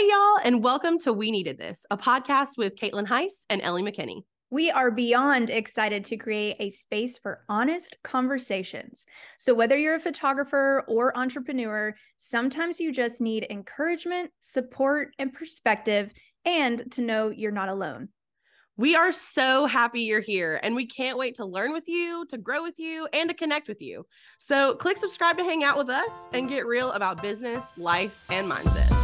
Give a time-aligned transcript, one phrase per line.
[0.00, 3.82] Hey, y'all, and welcome to We Needed This, a podcast with Caitlin Hice and Ellie
[3.82, 4.22] McKinney.
[4.48, 9.04] We are beyond excited to create a space for honest conversations.
[9.36, 16.10] So, whether you're a photographer or entrepreneur, sometimes you just need encouragement, support, and perspective,
[16.46, 18.08] and to know you're not alone.
[18.78, 22.38] We are so happy you're here, and we can't wait to learn with you, to
[22.38, 24.06] grow with you, and to connect with you.
[24.38, 28.50] So, click subscribe to hang out with us and get real about business, life, and
[28.50, 28.99] mindset.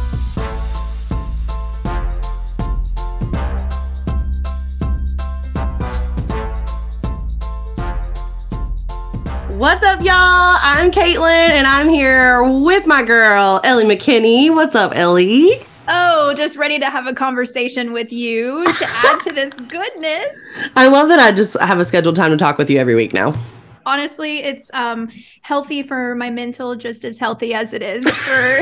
[9.57, 10.13] What's up, y'all?
[10.61, 14.53] I'm Caitlin, and I'm here with my girl, Ellie McKinney.
[14.53, 15.53] What's up, Ellie?
[15.87, 20.37] Oh, just ready to have a conversation with you to add to this goodness.
[20.75, 23.13] I love that I just have a scheduled time to talk with you every week
[23.13, 23.33] now.
[23.87, 25.09] Honestly, it's um
[25.41, 28.59] healthy for my mental just as healthy as it is for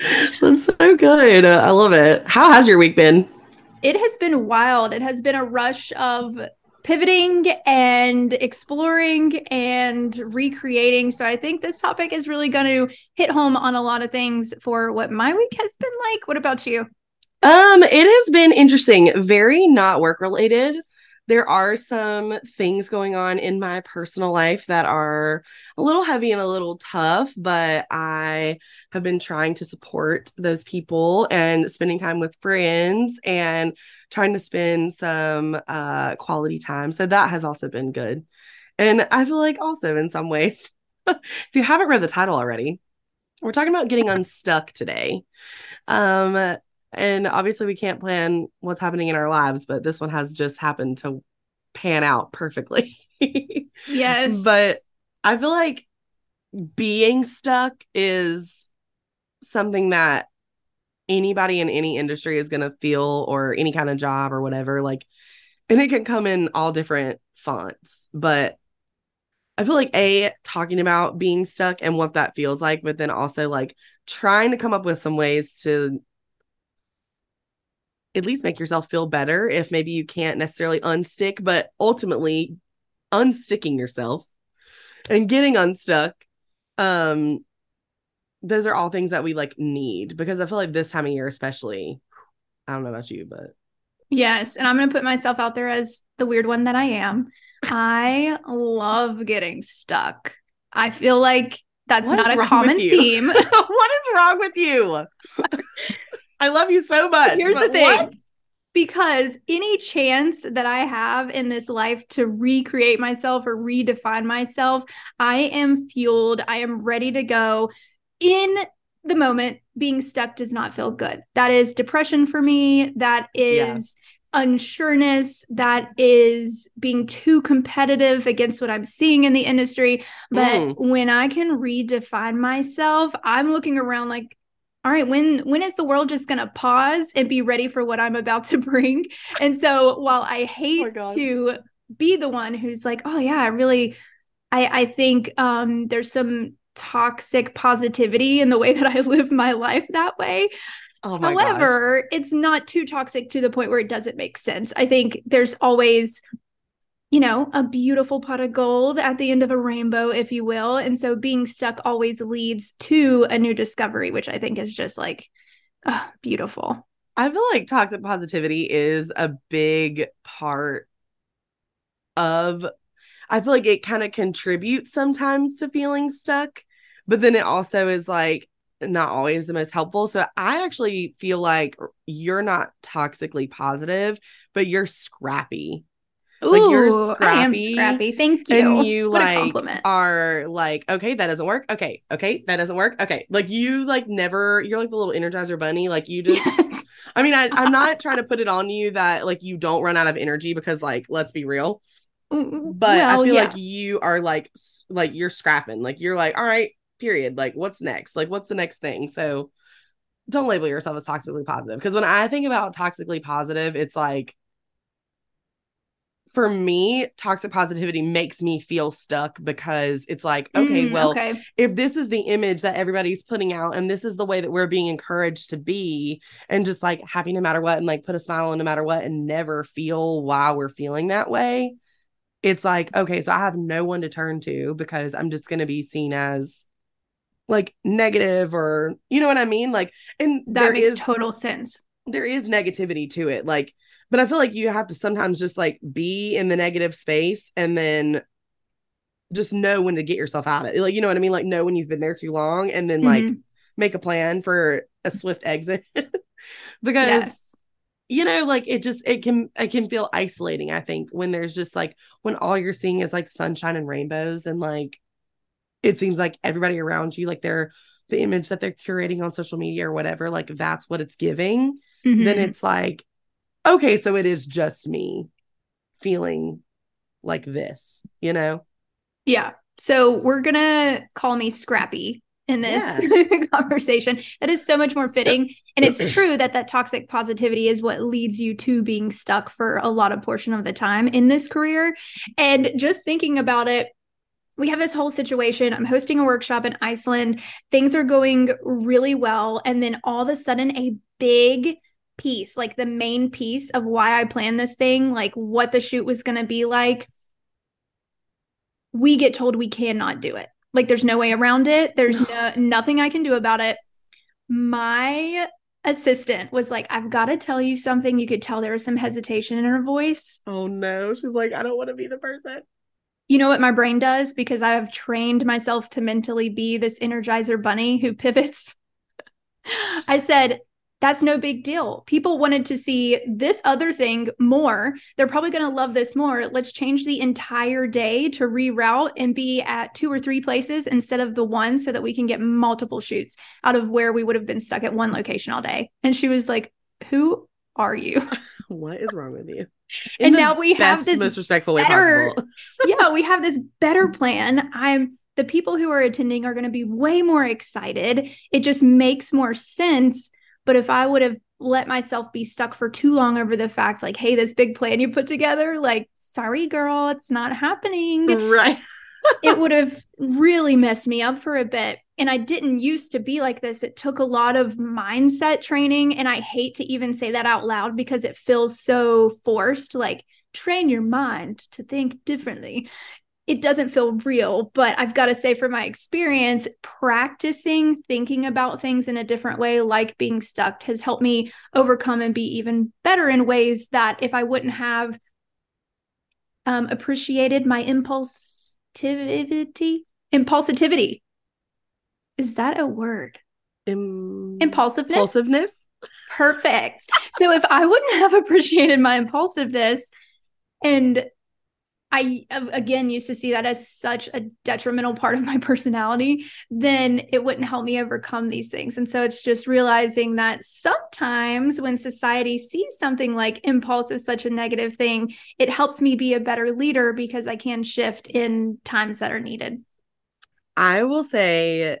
[0.40, 1.44] That's so good.
[1.44, 2.26] I love it.
[2.26, 3.28] How has your week been?
[3.82, 4.92] It has been wild.
[4.92, 6.40] It has been a rush of
[6.88, 11.10] pivoting and exploring and recreating.
[11.10, 14.10] So I think this topic is really going to hit home on a lot of
[14.10, 16.26] things for what my week has been like.
[16.26, 16.80] What about you?
[17.42, 20.76] Um, it has been interesting, very not work related.
[21.28, 25.44] There are some things going on in my personal life that are
[25.76, 28.58] a little heavy and a little tough, but I
[28.92, 33.76] have been trying to support those people and spending time with friends and
[34.10, 36.92] trying to spend some uh, quality time.
[36.92, 38.24] So that has also been good.
[38.78, 40.72] And I feel like also in some ways,
[41.06, 42.80] if you haven't read the title already,
[43.42, 45.22] we're talking about getting unstuck today.
[45.86, 46.58] Um,
[46.92, 50.58] and obviously we can't plan what's happening in our lives, but this one has just
[50.58, 51.22] happened to
[51.74, 52.98] pan out perfectly.
[53.86, 54.42] yes.
[54.44, 54.80] But
[55.22, 55.86] I feel like
[56.76, 58.68] being stuck is
[59.42, 60.28] something that
[61.08, 64.82] anybody in any industry is going to feel or any kind of job or whatever
[64.82, 65.06] like
[65.68, 68.56] and it can come in all different fonts but
[69.56, 73.10] i feel like a talking about being stuck and what that feels like but then
[73.10, 73.74] also like
[74.06, 76.00] trying to come up with some ways to
[78.18, 82.56] at least make yourself feel better if maybe you can't necessarily unstick but ultimately
[83.12, 84.26] unsticking yourself
[85.08, 86.14] and getting unstuck
[86.76, 87.38] um
[88.42, 91.12] those are all things that we like need because I feel like this time of
[91.12, 92.00] year, especially,
[92.66, 93.54] I don't know about you, but
[94.10, 94.56] yes.
[94.56, 97.28] And I'm going to put myself out there as the weird one that I am.
[97.64, 100.34] I love getting stuck.
[100.72, 103.26] I feel like that's what not a common theme.
[103.26, 105.06] what is wrong with you?
[106.40, 107.38] I love you so much.
[107.38, 107.82] Here's the thing.
[107.82, 108.14] What?
[108.74, 114.84] Because any chance that I have in this life to recreate myself or redefine myself,
[115.18, 116.42] I am fueled.
[116.46, 117.70] I am ready to go
[118.20, 118.56] in
[119.04, 121.22] the moment, being stuck does not feel good.
[121.34, 122.92] That is depression for me.
[122.96, 123.96] That is
[124.34, 124.44] yeah.
[124.44, 125.44] unsureness.
[125.50, 130.04] That is being too competitive against what I'm seeing in the industry.
[130.30, 130.74] But mm.
[130.76, 134.36] when I can redefine myself, I'm looking around like,
[134.84, 138.00] all right, when when is the world just gonna pause and be ready for what
[138.00, 139.06] I'm about to bring?
[139.40, 141.58] And so while I hate oh to
[141.96, 143.96] be the one who's like, oh yeah, I really
[144.52, 149.52] I I think um there's some toxic positivity in the way that I live my
[149.52, 150.48] life that way.
[151.02, 152.08] Oh However, gosh.
[152.20, 154.72] it's not too toxic to the point where it doesn't make sense.
[154.76, 156.22] I think there's always,
[157.10, 160.44] you know, a beautiful pot of gold at the end of a rainbow, if you
[160.44, 160.76] will.
[160.76, 164.98] And so being stuck always leads to a new discovery, which I think is just
[164.98, 165.28] like
[165.86, 166.86] oh, beautiful.
[167.16, 170.88] I feel like toxic positivity is a big part
[172.16, 172.64] of
[173.30, 176.62] I feel like it kind of contributes sometimes to feeling stuck
[177.08, 178.48] but then it also is like
[178.80, 180.06] not always the most helpful.
[180.06, 181.76] So I actually feel like
[182.06, 184.20] you're not toxically positive,
[184.54, 185.84] but you're scrappy.
[186.44, 187.24] Ooh, like you're scrappy.
[187.24, 188.12] I am scrappy.
[188.12, 188.56] Thank you.
[188.56, 191.66] And you what like are like, okay, that doesn't work.
[191.70, 193.00] Okay, okay, that doesn't work.
[193.00, 193.26] Okay.
[193.28, 195.88] Like you like never you're like the little energizer bunny.
[195.88, 196.84] Like you just yes.
[197.16, 199.82] I mean, I, I'm not trying to put it on you that like you don't
[199.82, 201.82] run out of energy because like let's be real.
[202.32, 203.44] Mm, but well, I feel yeah.
[203.44, 204.50] like you are like
[204.90, 205.82] like you're scrapping.
[205.82, 207.36] Like you're like, all right, period.
[207.36, 208.16] Like, what's next?
[208.16, 209.08] Like, what's the next thing?
[209.08, 209.50] So
[210.28, 211.78] don't label yourself as toxically positive.
[211.78, 214.34] Because when I think about toxically positive, it's like,
[216.32, 221.40] for me, toxic positivity makes me feel stuck because it's like, okay, mm, well, okay.
[221.56, 224.50] if this is the image that everybody's putting out and this is the way that
[224.50, 228.14] we're being encouraged to be, and just like happy no matter what, and like put
[228.14, 231.76] a smile on no matter what, and never feel why we're feeling that way,
[232.42, 235.58] it's like, okay, so I have no one to turn to because I'm just going
[235.58, 236.68] to be seen as
[237.48, 239.72] like negative or you know what I mean?
[239.72, 241.82] Like and that makes is total sense.
[242.06, 243.46] there is negativity to it.
[243.46, 243.74] Like,
[244.10, 247.52] but I feel like you have to sometimes just like be in the negative space
[247.56, 248.22] and then
[249.32, 250.80] just know when to get yourself out of it.
[250.80, 251.32] Like, you know what I mean?
[251.32, 253.42] Like know when you've been there too long and then like Mhm.
[253.76, 255.84] make a plan for a swift exit.
[256.82, 257.54] because Yes.
[258.08, 261.54] you know like it just it can it can feel isolating i think when there's
[261.54, 264.98] just like when all you're seeing is like sunshine and rainbows and like
[265.82, 267.72] it seems like everybody around you like they're
[268.08, 271.78] the image that they're curating on social media or whatever like that's what it's giving
[272.18, 272.48] then Mhm.
[272.48, 273.04] it's like
[273.68, 275.28] okay so it is just me
[276.00, 276.60] feeling
[277.22, 278.64] like this you know
[279.28, 279.50] Yeah.
[279.76, 283.00] So we're going to call me Scrappy in this
[283.52, 284.18] conversation.
[284.40, 285.54] That is so much more fitting.
[285.76, 289.76] And it's true that that toxic positivity is what leads you to being stuck for
[289.76, 291.94] a lot of portion of the time in this career.
[292.38, 293.88] And just thinking about it,
[294.56, 295.74] we have this whole situation.
[295.74, 297.40] I'm hosting a workshop in Iceland.
[297.70, 299.60] Things are going really well.
[299.66, 301.76] And then all of a sudden, a big
[302.18, 306.04] piece, like the main piece of why I planned this thing, like what the shoot
[306.04, 307.08] was going to be like,
[308.92, 310.48] we get told we cannot do it.
[310.74, 311.96] Like there's no way around it.
[311.96, 313.78] There's no nothing I can do about it.
[314.48, 315.48] My
[315.84, 318.18] assistant was like, I've got to tell you something.
[318.18, 320.40] You could tell there was some hesitation in her voice.
[320.46, 322.60] oh no she's like i don't want to be the person
[323.28, 326.98] You know what my brain does because I have trained myself to mentally be this
[326.98, 328.74] energizer bunny who pivots.
[330.08, 330.60] I said,
[331.00, 332.02] that's no big deal.
[332.06, 334.94] People wanted to see this other thing more.
[335.16, 336.46] They're probably going to love this more.
[336.46, 341.20] Let's change the entire day to reroute and be at two or three places instead
[341.20, 344.34] of the one so that we can get multiple shoots out of where we would
[344.34, 345.90] have been stuck at one location all day.
[346.02, 346.72] And she was like,
[347.10, 348.20] Who are you?
[348.68, 349.66] what is wrong with you
[350.20, 352.48] And now we have this most respectful way better- possible
[352.86, 354.70] yeah, we have this better plan.
[354.74, 358.30] I'm the people who are attending are going to be way more excited.
[358.50, 360.30] It just makes more sense.
[360.68, 364.02] But if I would have let myself be stuck for too long over the fact,
[364.02, 368.78] like, hey, this big plan you put together, like, sorry, girl, it's not happening, right
[369.42, 372.00] it would have really messed me up for a bit.
[372.18, 373.82] And I didn't used to be like this.
[373.82, 376.18] It took a lot of mindset training.
[376.18, 379.94] And I hate to even say that out loud because it feels so forced.
[379.94, 382.90] Like, train your mind to think differently.
[383.48, 388.82] It doesn't feel real, but I've got to say, from my experience, practicing thinking about
[388.82, 392.92] things in a different way, like being stuck, has helped me overcome and be even
[393.02, 395.18] better in ways that if I wouldn't have
[396.66, 401.22] um, appreciated my impulsivity, impulsivity.
[402.36, 403.38] Is that a word?
[403.86, 405.16] Im- Impulsiveness.
[405.16, 405.88] impulsiveness
[406.30, 407.08] Perfect.
[407.38, 410.10] So if I wouldn't have appreciated my impulsiveness
[410.84, 411.24] and
[412.10, 416.46] I uh, again used to see that as such a detrimental part of my personality,
[416.70, 418.96] then it wouldn't help me overcome these things.
[418.96, 424.46] And so it's just realizing that sometimes when society sees something like impulse as such
[424.46, 428.78] a negative thing, it helps me be a better leader because I can shift in
[428.84, 429.82] times that are needed.
[430.76, 431.98] I will say,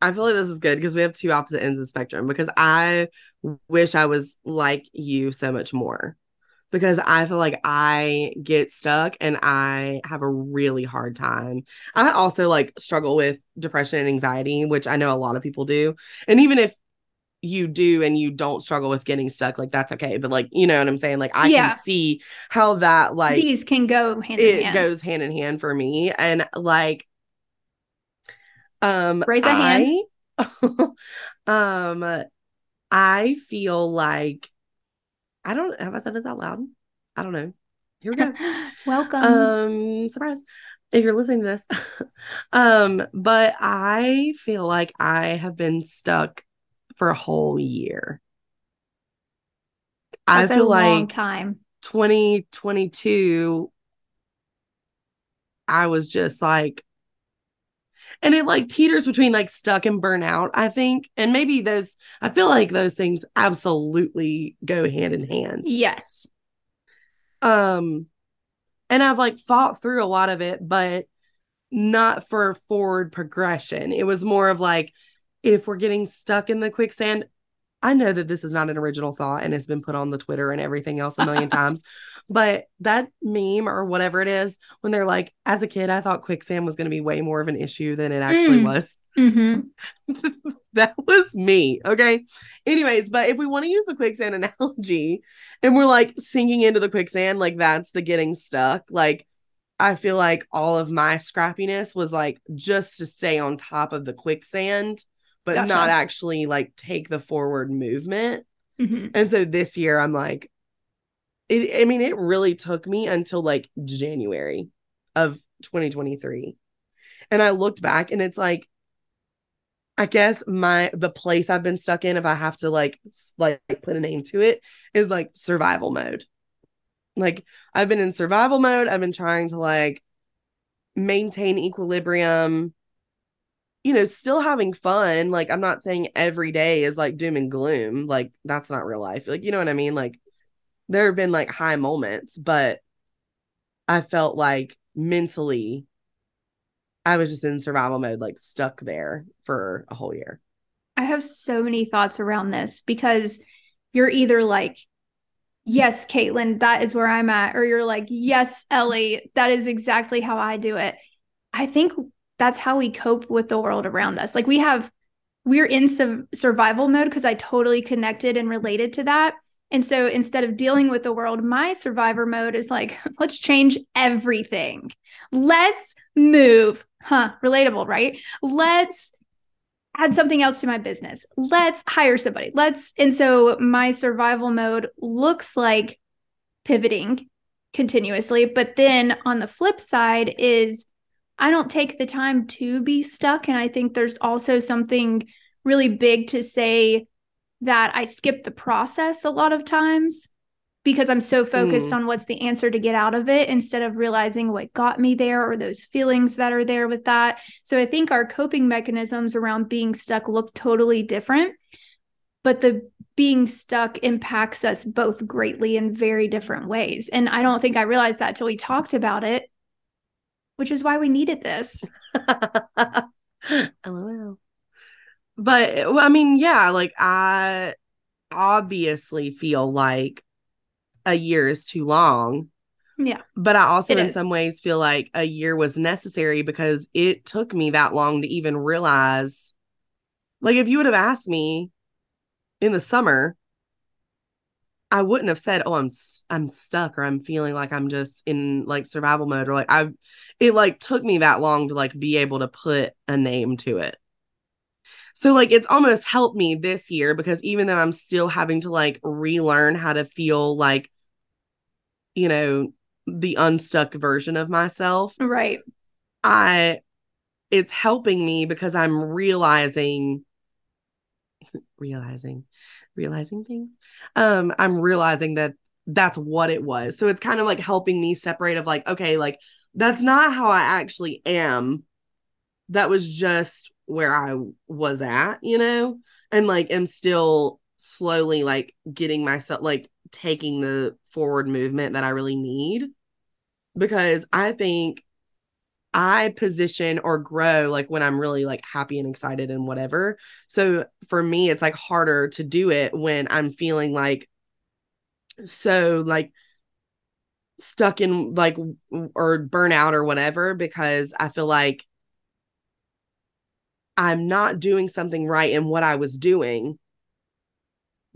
[0.00, 2.26] I feel like this is good because we have two opposite ends of the spectrum.
[2.26, 3.08] Because I
[3.68, 6.16] wish I was like you so much more.
[6.72, 11.64] Because I feel like I get stuck and I have a really hard time.
[11.94, 15.66] I also like struggle with depression and anxiety, which I know a lot of people
[15.66, 15.94] do.
[16.26, 16.74] And even if
[17.42, 20.18] you do and you don't struggle with getting stuck, like that's okay.
[20.18, 21.18] But like, you know what I'm saying?
[21.18, 21.68] Like I Yeah.
[21.68, 22.20] can see
[22.50, 24.74] how that like These can go hand in it hand.
[24.74, 27.06] goes hand in hand for me and like
[28.80, 29.88] um Raise a hand.
[29.88, 30.02] I,
[31.46, 32.24] um
[32.92, 34.50] i feel like
[35.44, 36.60] i don't have i said this out loud?
[37.16, 37.52] I don't know.
[38.00, 38.32] Here we go.
[38.86, 39.22] Welcome.
[39.22, 40.42] um surprise.
[40.90, 41.64] If you're listening to this
[42.52, 46.44] um but i feel like i have been stuck
[46.96, 48.20] for a whole year.
[50.26, 51.60] That's i feel a long like time.
[51.82, 53.70] 2022
[55.66, 56.84] I was just like
[58.20, 61.08] and it like teeters between like stuck and burnout, I think.
[61.16, 65.62] And maybe those I feel like those things absolutely go hand in hand.
[65.66, 66.26] Yes.
[67.40, 68.06] Um
[68.90, 71.06] and I've like fought through a lot of it, but
[71.70, 73.92] not for forward progression.
[73.92, 74.92] It was more of like
[75.42, 77.24] if we're getting stuck in the quicksand,
[77.82, 80.18] I know that this is not an original thought and it's been put on the
[80.18, 81.82] Twitter and everything else a million times,
[82.30, 86.22] but that meme or whatever it is, when they're like, as a kid, I thought
[86.22, 88.64] quicksand was going to be way more of an issue than it actually Mm.
[88.64, 88.96] was.
[89.18, 90.14] Mm-hmm.
[90.74, 91.80] that was me.
[91.84, 92.24] Okay.
[92.64, 95.22] Anyways, but if we want to use the quicksand analogy
[95.62, 98.84] and we're like sinking into the quicksand, like that's the getting stuck.
[98.90, 99.26] Like,
[99.78, 104.04] I feel like all of my scrappiness was like just to stay on top of
[104.04, 105.04] the quicksand,
[105.44, 105.68] but Gotcha.
[105.68, 108.46] not actually like take the forward movement.
[108.78, 109.10] Mhm.
[109.14, 110.50] And so this year I'm like,
[111.48, 114.68] it, I mean, it really took me until like January
[115.14, 116.56] of 2023.
[117.30, 118.68] And I looked back and it's like,
[119.98, 122.98] I guess my the place I've been stuck in, if I have to like
[123.36, 124.62] like put a name to it,
[124.94, 126.24] is like survival mode.
[127.16, 127.44] Like
[127.74, 128.88] I've been in survival mode.
[128.88, 130.02] I've been trying to like
[130.96, 132.74] maintain equilibrium,
[133.84, 135.30] you know, still having fun.
[135.30, 138.06] Like I'm not saying every day is like doom and gloom.
[138.06, 139.26] Like that's not real life.
[139.26, 139.94] Like, you know what I mean?
[139.94, 140.18] Like
[140.88, 142.80] there have been like high moments, but
[143.88, 145.86] I felt like mentally
[147.04, 150.40] I was just in survival mode, like stuck there for a whole year.
[150.96, 153.40] I have so many thoughts around this because
[153.92, 154.78] you're either like,
[155.64, 160.20] yes, Caitlin, that is where I'm at, or you're like, yes, Ellie, that is exactly
[160.20, 160.94] how I do it.
[161.52, 161.92] I think
[162.38, 164.34] that's how we cope with the world around us.
[164.34, 164.90] Like we have,
[165.44, 169.34] we're in some survival mode because I totally connected and related to that.
[169.70, 173.78] And so instead of dealing with the world, my survivor mode is like, let's change
[173.96, 174.92] everything.
[175.32, 176.84] Let's move.
[177.02, 178.20] Huh, relatable, right?
[178.42, 179.12] Let's
[179.96, 181.26] add something else to my business.
[181.36, 182.50] Let's hire somebody.
[182.54, 182.92] Let's.
[182.98, 185.98] And so my survival mode looks like
[186.64, 187.28] pivoting
[187.72, 188.44] continuously.
[188.46, 190.86] But then on the flip side is
[191.42, 193.48] I don't take the time to be stuck.
[193.48, 195.26] And I think there's also something
[195.64, 197.06] really big to say
[197.62, 200.28] that I skip the process a lot of times
[200.84, 201.96] because I'm so focused Mm.
[201.96, 205.14] on what's the answer to get out of it instead of realizing what got me
[205.14, 207.38] there or those feelings that are there with that.
[207.62, 211.54] So I think our coping mechanisms around being stuck look totally different,
[212.42, 217.10] but the being stuck impacts us both greatly in very different ways.
[217.12, 219.48] And I don't think I realized that till we talked about it,
[220.62, 221.82] which is why we needed this.
[223.84, 224.38] LOL.
[225.36, 227.74] But well, I mean, yeah, like I
[228.30, 230.22] obviously feel like
[231.04, 232.50] a year is too long.
[232.96, 233.22] Yeah.
[233.34, 234.14] But I also in is.
[234.14, 238.28] some ways feel like a year was necessary because it took me that long to
[238.28, 239.54] even realize
[240.40, 241.72] like if you would have asked me
[242.60, 243.34] in the summer
[244.92, 245.90] I wouldn't have said, "Oh, I'm
[246.30, 249.88] I'm stuck," or "I'm feeling like I'm just in like survival mode," or like I,
[250.40, 253.78] it like took me that long to like be able to put a name to
[253.78, 253.96] it.
[255.14, 258.70] So like it's almost helped me this year because even though I'm still having to
[258.70, 260.90] like relearn how to feel like,
[262.14, 262.72] you know,
[263.06, 265.60] the unstuck version of myself, Right.
[266.22, 266.80] I,
[267.50, 270.24] it's helping me because I'm realizing,
[271.78, 272.44] realizing,
[272.96, 273.76] realizing things.
[274.16, 275.54] Um, I'm realizing that
[275.86, 276.98] that's what it was.
[276.98, 279.38] So it's kind of like helping me separate of like, okay, like
[279.74, 281.84] that's not how I actually am.
[282.68, 284.36] That was just where I
[284.68, 285.98] was at, you know,
[286.30, 292.10] and like am still slowly like getting myself like taking the forward movement that I
[292.10, 292.84] really need
[293.76, 295.02] because I think
[295.94, 300.18] I position or grow like when I'm really like happy and excited and whatever.
[300.48, 304.28] So for me, it's like harder to do it when I'm feeling like
[305.46, 306.32] so like
[307.60, 308.56] stuck in like
[309.14, 311.86] or burnout or whatever because I feel like
[313.96, 316.78] I'm not doing something right in what I was doing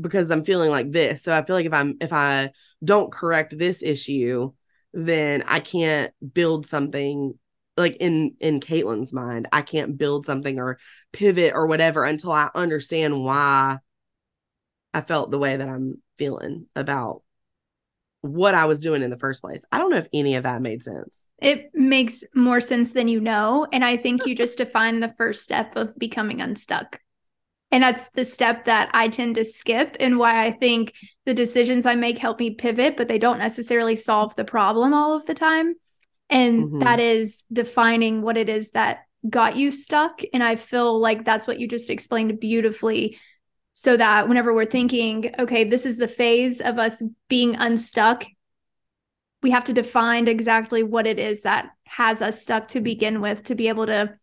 [0.01, 1.23] because I'm feeling like this.
[1.23, 2.53] So I feel like if I'm if I
[2.85, 4.53] don't correct this issue,
[4.93, 7.39] then I can't build something
[7.77, 9.49] like in in Caitlin's mind.
[9.53, 10.79] I can't build something or
[11.13, 13.79] pivot or whatever until I understand why
[14.95, 17.23] I felt the way that I'm feeling about
[18.23, 19.65] what I was doing in the first place.
[19.71, 21.29] I don't know if any of that made sense.
[21.41, 23.67] It makes more sense than you know.
[23.73, 27.01] And I think you just defined the first step of becoming unstuck.
[27.71, 31.85] And that's the step that I tend to skip, and why I think the decisions
[31.85, 35.35] I make help me pivot, but they don't necessarily solve the problem all of the
[35.35, 35.75] time.
[36.29, 36.81] And Mhm.
[36.81, 40.23] that is defining what it is that got you stuck.
[40.33, 43.19] And I feel like that's what you just explained beautifully.
[43.75, 48.25] So that whenever we're thinking, okay, this is the phase of us being unstuck,
[49.43, 53.45] we have to define exactly what it is that has us stuck to begin with
[53.45, 54.15] to be able to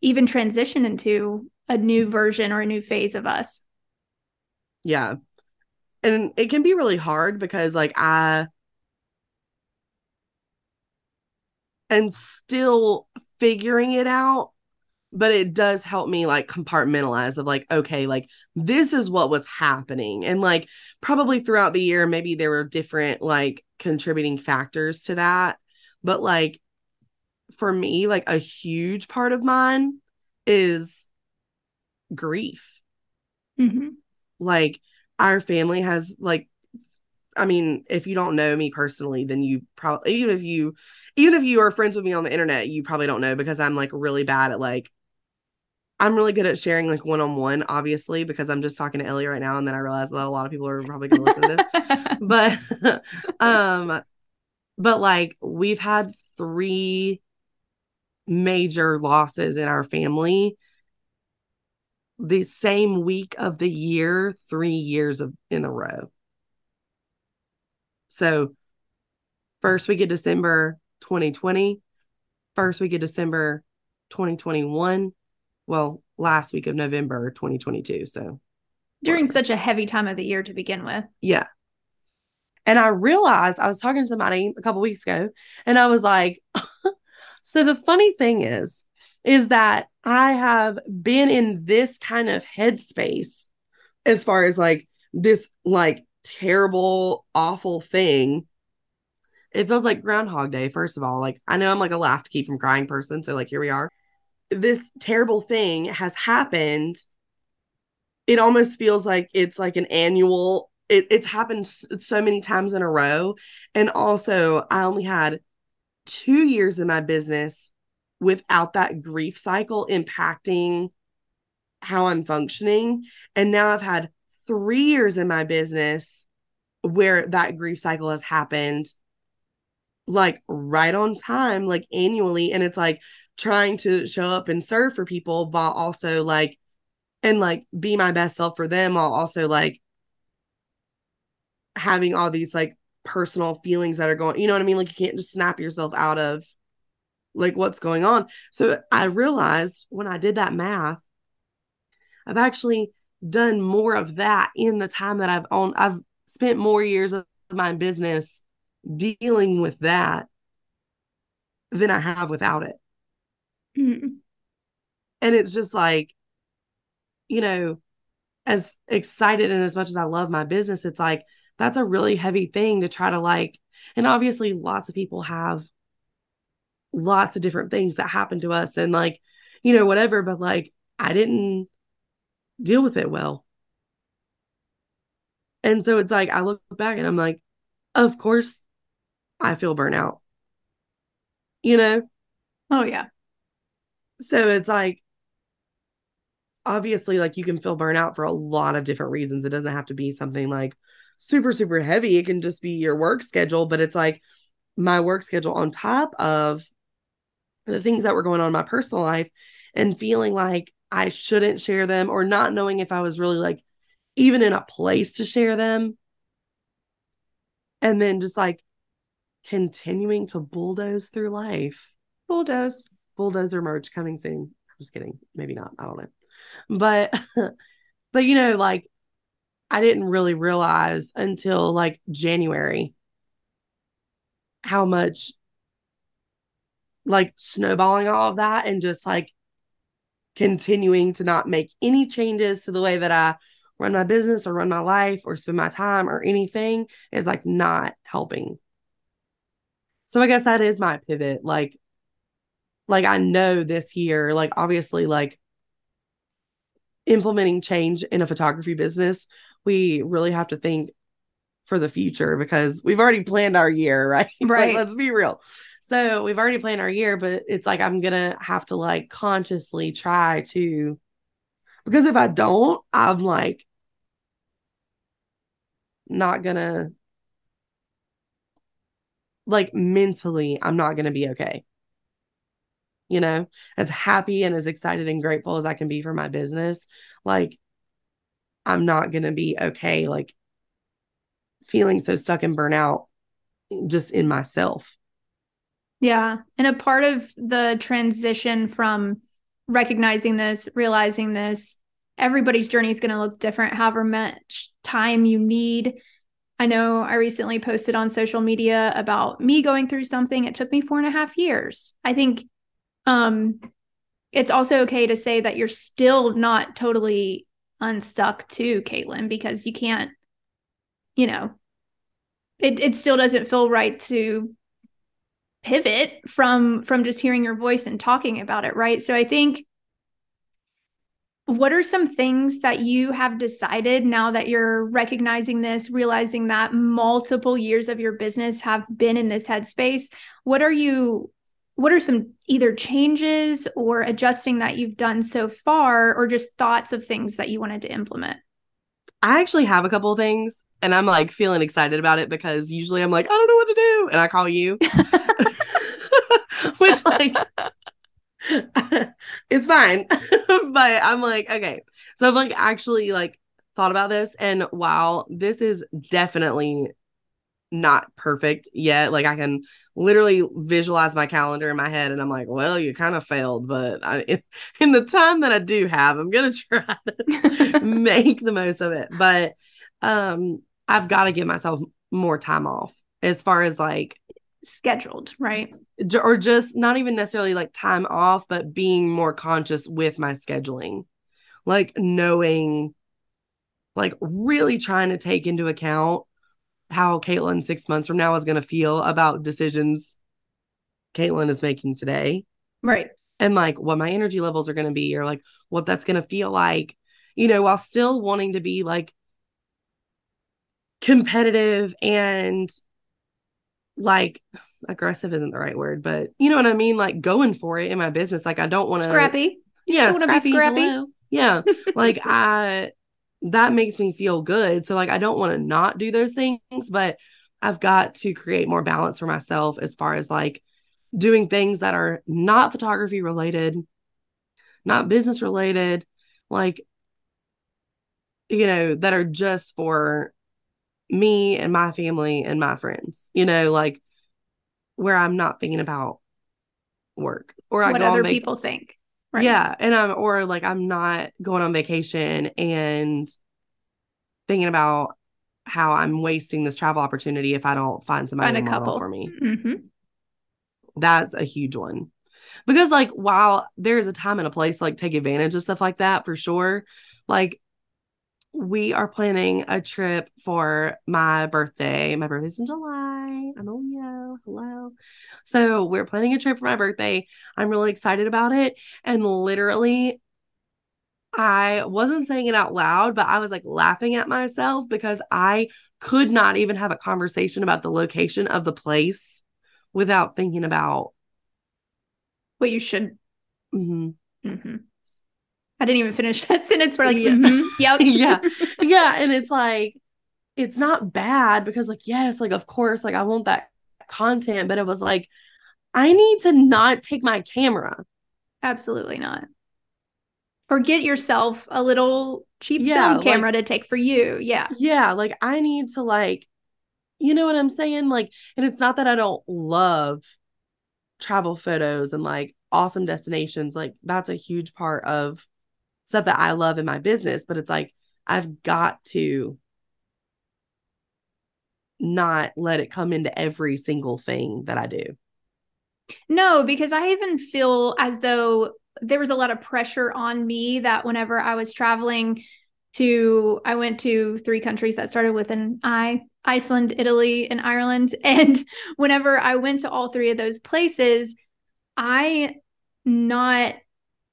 [0.00, 3.60] even transition into a new version or a new phase of us.
[4.84, 5.16] Yeah.
[6.02, 8.48] And it can be really hard because like I
[11.90, 14.50] am still figuring it out,
[15.12, 19.46] but it does help me like compartmentalize of like, okay, like this is what was
[19.46, 20.24] happening.
[20.24, 20.68] And like
[21.00, 25.58] probably throughout the year, maybe there were different like contributing factors to that.
[26.02, 26.60] But like
[27.58, 29.98] for me, like a huge part of mine
[30.46, 31.06] is
[32.14, 32.80] grief.
[33.58, 33.90] Mm-hmm.
[34.40, 34.80] Like
[35.18, 36.48] our family has like
[37.36, 40.74] I mean, if you don't know me personally, then you probably even if you
[41.16, 43.60] even if you are friends with me on the internet, you probably don't know because
[43.60, 44.90] I'm like really bad at like
[46.00, 49.06] I'm really good at sharing like one on one, obviously, because I'm just talking to
[49.06, 51.24] Ellie right now, and then I realize that a lot of people are probably going
[51.24, 52.18] to listen to this.
[52.20, 53.02] but,
[53.40, 54.02] um,
[54.76, 57.22] but like we've had three
[58.26, 60.56] major losses in our family
[62.18, 66.10] the same week of the year, three years of in a row.
[68.08, 68.54] So,
[69.62, 71.80] first week of December 2020,
[72.54, 73.62] first week of December
[74.10, 75.12] 2021
[75.66, 78.06] well, last week of November 2022.
[78.06, 78.40] So
[79.02, 79.32] during whatever.
[79.32, 81.04] such a heavy time of the year to begin with.
[81.20, 81.46] Yeah.
[82.66, 85.30] And I realized I was talking to somebody a couple weeks ago
[85.66, 86.42] and I was like,
[87.42, 88.86] so the funny thing is,
[89.22, 93.48] is that I have been in this kind of headspace
[94.06, 98.46] as far as like this like terrible, awful thing.
[99.54, 101.20] It feels like Groundhog Day, first of all.
[101.20, 103.22] Like, I know I'm like a laugh to keep from crying person.
[103.22, 103.90] So, like, here we are
[104.50, 106.96] this terrible thing has happened
[108.26, 112.82] it almost feels like it's like an annual it, it's happened so many times in
[112.82, 113.34] a row
[113.74, 115.40] and also i only had
[116.06, 117.70] two years in my business
[118.20, 120.90] without that grief cycle impacting
[121.82, 124.10] how i'm functioning and now i've had
[124.46, 126.26] three years in my business
[126.82, 128.86] where that grief cycle has happened
[130.06, 133.00] like right on time like annually and it's like
[133.36, 136.58] trying to show up and serve for people while also like
[137.22, 139.80] and like be my best self for them while also like
[141.76, 144.76] having all these like personal feelings that are going you know what i mean?
[144.76, 146.44] Like you can't just snap yourself out of
[147.34, 148.26] like what's going on.
[148.52, 150.98] So i realized when i did that math
[152.26, 152.92] i've actually
[153.28, 157.24] done more of that in the time that i've owned i've spent more years of
[157.50, 158.44] my business
[158.96, 160.28] dealing with that
[161.70, 162.76] than i have without it
[163.76, 164.08] Mm-hmm.
[165.20, 166.14] And it's just like,
[167.28, 167.80] you know,
[168.46, 171.24] as excited and as much as I love my business, it's like
[171.58, 173.58] that's a really heavy thing to try to like,
[173.96, 175.64] and obviously lots of people have
[176.92, 179.20] lots of different things that happen to us and like,
[179.62, 181.68] you know, whatever, but like I didn't
[182.62, 183.44] deal with it well.
[185.62, 187.40] And so it's like I look back and I'm like,
[187.94, 188.63] of course
[189.40, 190.20] I feel burnout.
[191.62, 192.08] You know?
[192.70, 193.08] Oh yeah
[194.20, 195.02] so it's like
[196.66, 199.86] obviously like you can feel burnout for a lot of different reasons it doesn't have
[199.86, 200.74] to be something like
[201.18, 204.22] super super heavy it can just be your work schedule but it's like
[204.76, 206.62] my work schedule on top of
[207.66, 209.28] the things that were going on in my personal life
[209.74, 213.62] and feeling like I shouldn't share them or not knowing if I was really like
[214.16, 215.96] even in a place to share them
[217.80, 218.62] and then just like
[219.48, 221.92] continuing to bulldoze through life
[222.28, 224.42] bulldoze bulldozer merch coming soon.
[224.42, 225.18] I'm just kidding.
[225.34, 225.72] Maybe not.
[225.78, 226.78] I don't know.
[226.78, 227.14] But
[228.12, 228.88] but you know, like
[229.70, 232.94] I didn't really realize until like January
[234.62, 235.32] how much
[237.04, 239.30] like snowballing all of that and just like
[240.36, 243.36] continuing to not make any changes to the way that I
[243.78, 247.44] run my business or run my life or spend my time or anything is like
[247.44, 248.58] not helping.
[250.14, 251.44] So I guess that is my pivot.
[251.44, 251.76] Like
[252.86, 255.40] like I know this year, like obviously, like
[257.04, 259.26] implementing change in a photography business,
[259.64, 260.92] we really have to think
[261.64, 264.30] for the future because we've already planned our year, right?
[264.40, 264.72] Right.
[264.72, 265.42] like, let's be real.
[265.82, 269.90] So we've already planned our year, but it's like I'm gonna have to like consciously
[269.90, 270.96] try to
[271.84, 273.66] because if I don't, I'm like
[276.08, 276.92] not gonna
[279.46, 281.64] like mentally, I'm not gonna be okay
[283.08, 286.28] you know, as happy and as excited and grateful as I can be for my
[286.28, 286.86] business,
[287.24, 287.58] like
[288.66, 290.34] I'm not going to be okay, like
[291.66, 293.06] feeling so stuck and burnout
[293.86, 294.96] just in myself.
[296.00, 296.38] Yeah.
[296.58, 299.22] And a part of the transition from
[299.68, 301.76] recognizing this, realizing this,
[302.18, 305.94] everybody's journey is going to look different, however much time you need.
[306.58, 310.44] I know I recently posted on social media about me going through something.
[310.44, 311.92] It took me four and a half years.
[312.04, 312.44] I think
[313.06, 313.60] um
[314.32, 317.46] it's also okay to say that you're still not totally
[317.80, 320.10] unstuck too caitlin because you can't
[321.16, 321.50] you know
[322.58, 324.54] it, it still doesn't feel right to
[325.62, 329.64] pivot from from just hearing your voice and talking about it right so i think
[331.46, 336.72] what are some things that you have decided now that you're recognizing this realizing that
[336.72, 340.12] multiple years of your business have been in this headspace
[340.44, 341.30] what are you
[341.76, 346.92] what are some either changes or adjusting that you've done so far or just thoughts
[346.92, 348.38] of things that you wanted to implement
[349.22, 352.70] I actually have a couple of things and I'm like feeling excited about it because
[352.70, 354.08] usually I'm like, I don't know what to do.
[354.12, 354.78] And I call you.
[356.78, 357.34] Which like
[359.50, 360.06] it's fine.
[360.08, 361.82] but I'm like, okay.
[362.16, 363.38] So I've like actually like
[363.76, 364.34] thought about this.
[364.36, 366.88] And while this is definitely
[367.72, 369.62] not perfect yet, like I can
[369.96, 373.68] literally visualize my calendar in my head and I'm like, well, you kind of failed,
[373.68, 374.42] but I, in,
[374.80, 376.96] in the time that I do have, I'm going to try
[377.72, 379.08] to make the most of it.
[379.16, 379.54] But
[380.02, 381.80] um I've got to give myself
[382.10, 384.18] more time off as far as like
[384.64, 385.74] scheduled, right?
[386.22, 391.04] Or just not even necessarily like time off, but being more conscious with my scheduling.
[391.66, 392.94] Like knowing,
[393.96, 396.24] like really trying to take into account
[396.90, 400.18] how Caitlin six months from now is going to feel about decisions
[401.14, 402.44] Caitlin is making today.
[402.82, 403.10] Right.
[403.40, 406.20] And like what my energy levels are going to be, or like what that's going
[406.20, 406.96] to feel like,
[407.34, 409.12] you know, while still wanting to be like
[411.00, 412.68] competitive and
[413.96, 414.42] like
[414.88, 416.96] aggressive isn't the right word, but you know what I mean?
[416.96, 418.44] Like going for it in my business.
[418.44, 419.58] Like I don't want to scrappy.
[419.86, 420.80] Yeah, want to be scrappy.
[420.82, 421.06] Hello.
[421.30, 421.62] Yeah.
[421.94, 422.92] like I
[423.42, 424.86] that makes me feel good.
[424.86, 427.16] So like I don't want to not do those things, but
[427.60, 430.62] I've got to create more balance for myself as far as like
[431.16, 433.76] doing things that are not photography related,
[434.84, 436.04] not business related,
[436.50, 436.80] like
[438.48, 440.32] you know, that are just for
[441.10, 444.00] me and my family and my friends, you know, like
[444.96, 446.20] where I'm not thinking about
[447.16, 448.98] work or what other vac- people think.
[449.32, 449.44] Right.
[449.44, 449.74] Yeah.
[449.78, 453.28] And I'm, or like I'm not going on vacation and
[454.46, 455.16] thinking about
[455.64, 459.08] how I'm wasting this travel opportunity if I don't find somebody find a couple for
[459.08, 459.30] me.
[459.42, 459.74] Mm-hmm.
[460.96, 462.10] That's a huge one.
[462.66, 465.80] Because like while there's a time and a place to like take advantage of stuff
[465.80, 466.84] like that for sure,
[467.26, 467.60] like
[468.54, 472.14] we are planning a trip for my birthday.
[472.14, 473.52] My birthday's in July.
[473.58, 474.38] I'm Leo.
[474.44, 474.92] Hello.
[475.42, 477.26] So we're planning a trip for my birthday.
[477.56, 478.74] I'm really excited about it.
[479.02, 480.20] And literally,
[481.36, 485.68] I wasn't saying it out loud, but I was like laughing at myself because I
[485.98, 489.42] could not even have a conversation about the location of the place
[489.92, 491.12] without thinking about
[492.58, 493.18] what you should.
[493.74, 494.10] Mm-hmm.
[494.48, 494.76] Mm-hmm.
[495.80, 496.98] I didn't even finish that sentence.
[496.98, 497.30] We're like, yeah.
[497.30, 498.00] Mm-hmm, yep.
[498.00, 498.40] yeah.
[498.80, 499.14] Yeah.
[499.16, 499.96] And it's like,
[500.56, 503.68] it's not bad because, like, yes, like, of course, like, I want that
[504.08, 505.28] content, but it was like,
[505.92, 508.04] I need to not take my camera.
[508.62, 509.46] Absolutely not.
[510.70, 514.38] Or get yourself a little cheap yeah, film camera like, to take for you.
[514.40, 514.68] Yeah.
[514.76, 515.12] Yeah.
[515.12, 516.46] Like, I need to, like,
[517.18, 518.08] you know what I'm saying?
[518.08, 520.22] Like, and it's not that I don't love
[521.20, 523.74] travel photos and like awesome destinations.
[523.74, 525.46] Like, that's a huge part of
[526.04, 527.92] stuff that I love in my business, but it's like
[528.26, 529.58] I've got to
[532.00, 535.16] not let it come into every single thing that I do.
[536.28, 540.80] No, because I even feel as though there was a lot of pressure on me
[540.80, 542.44] that whenever I was traveling
[542.94, 548.14] to I went to three countries that started with an I, Iceland, Italy, and Ireland.
[548.24, 548.64] And
[548.96, 551.36] whenever I went to all three of those places,
[551.96, 552.56] I
[553.04, 553.74] not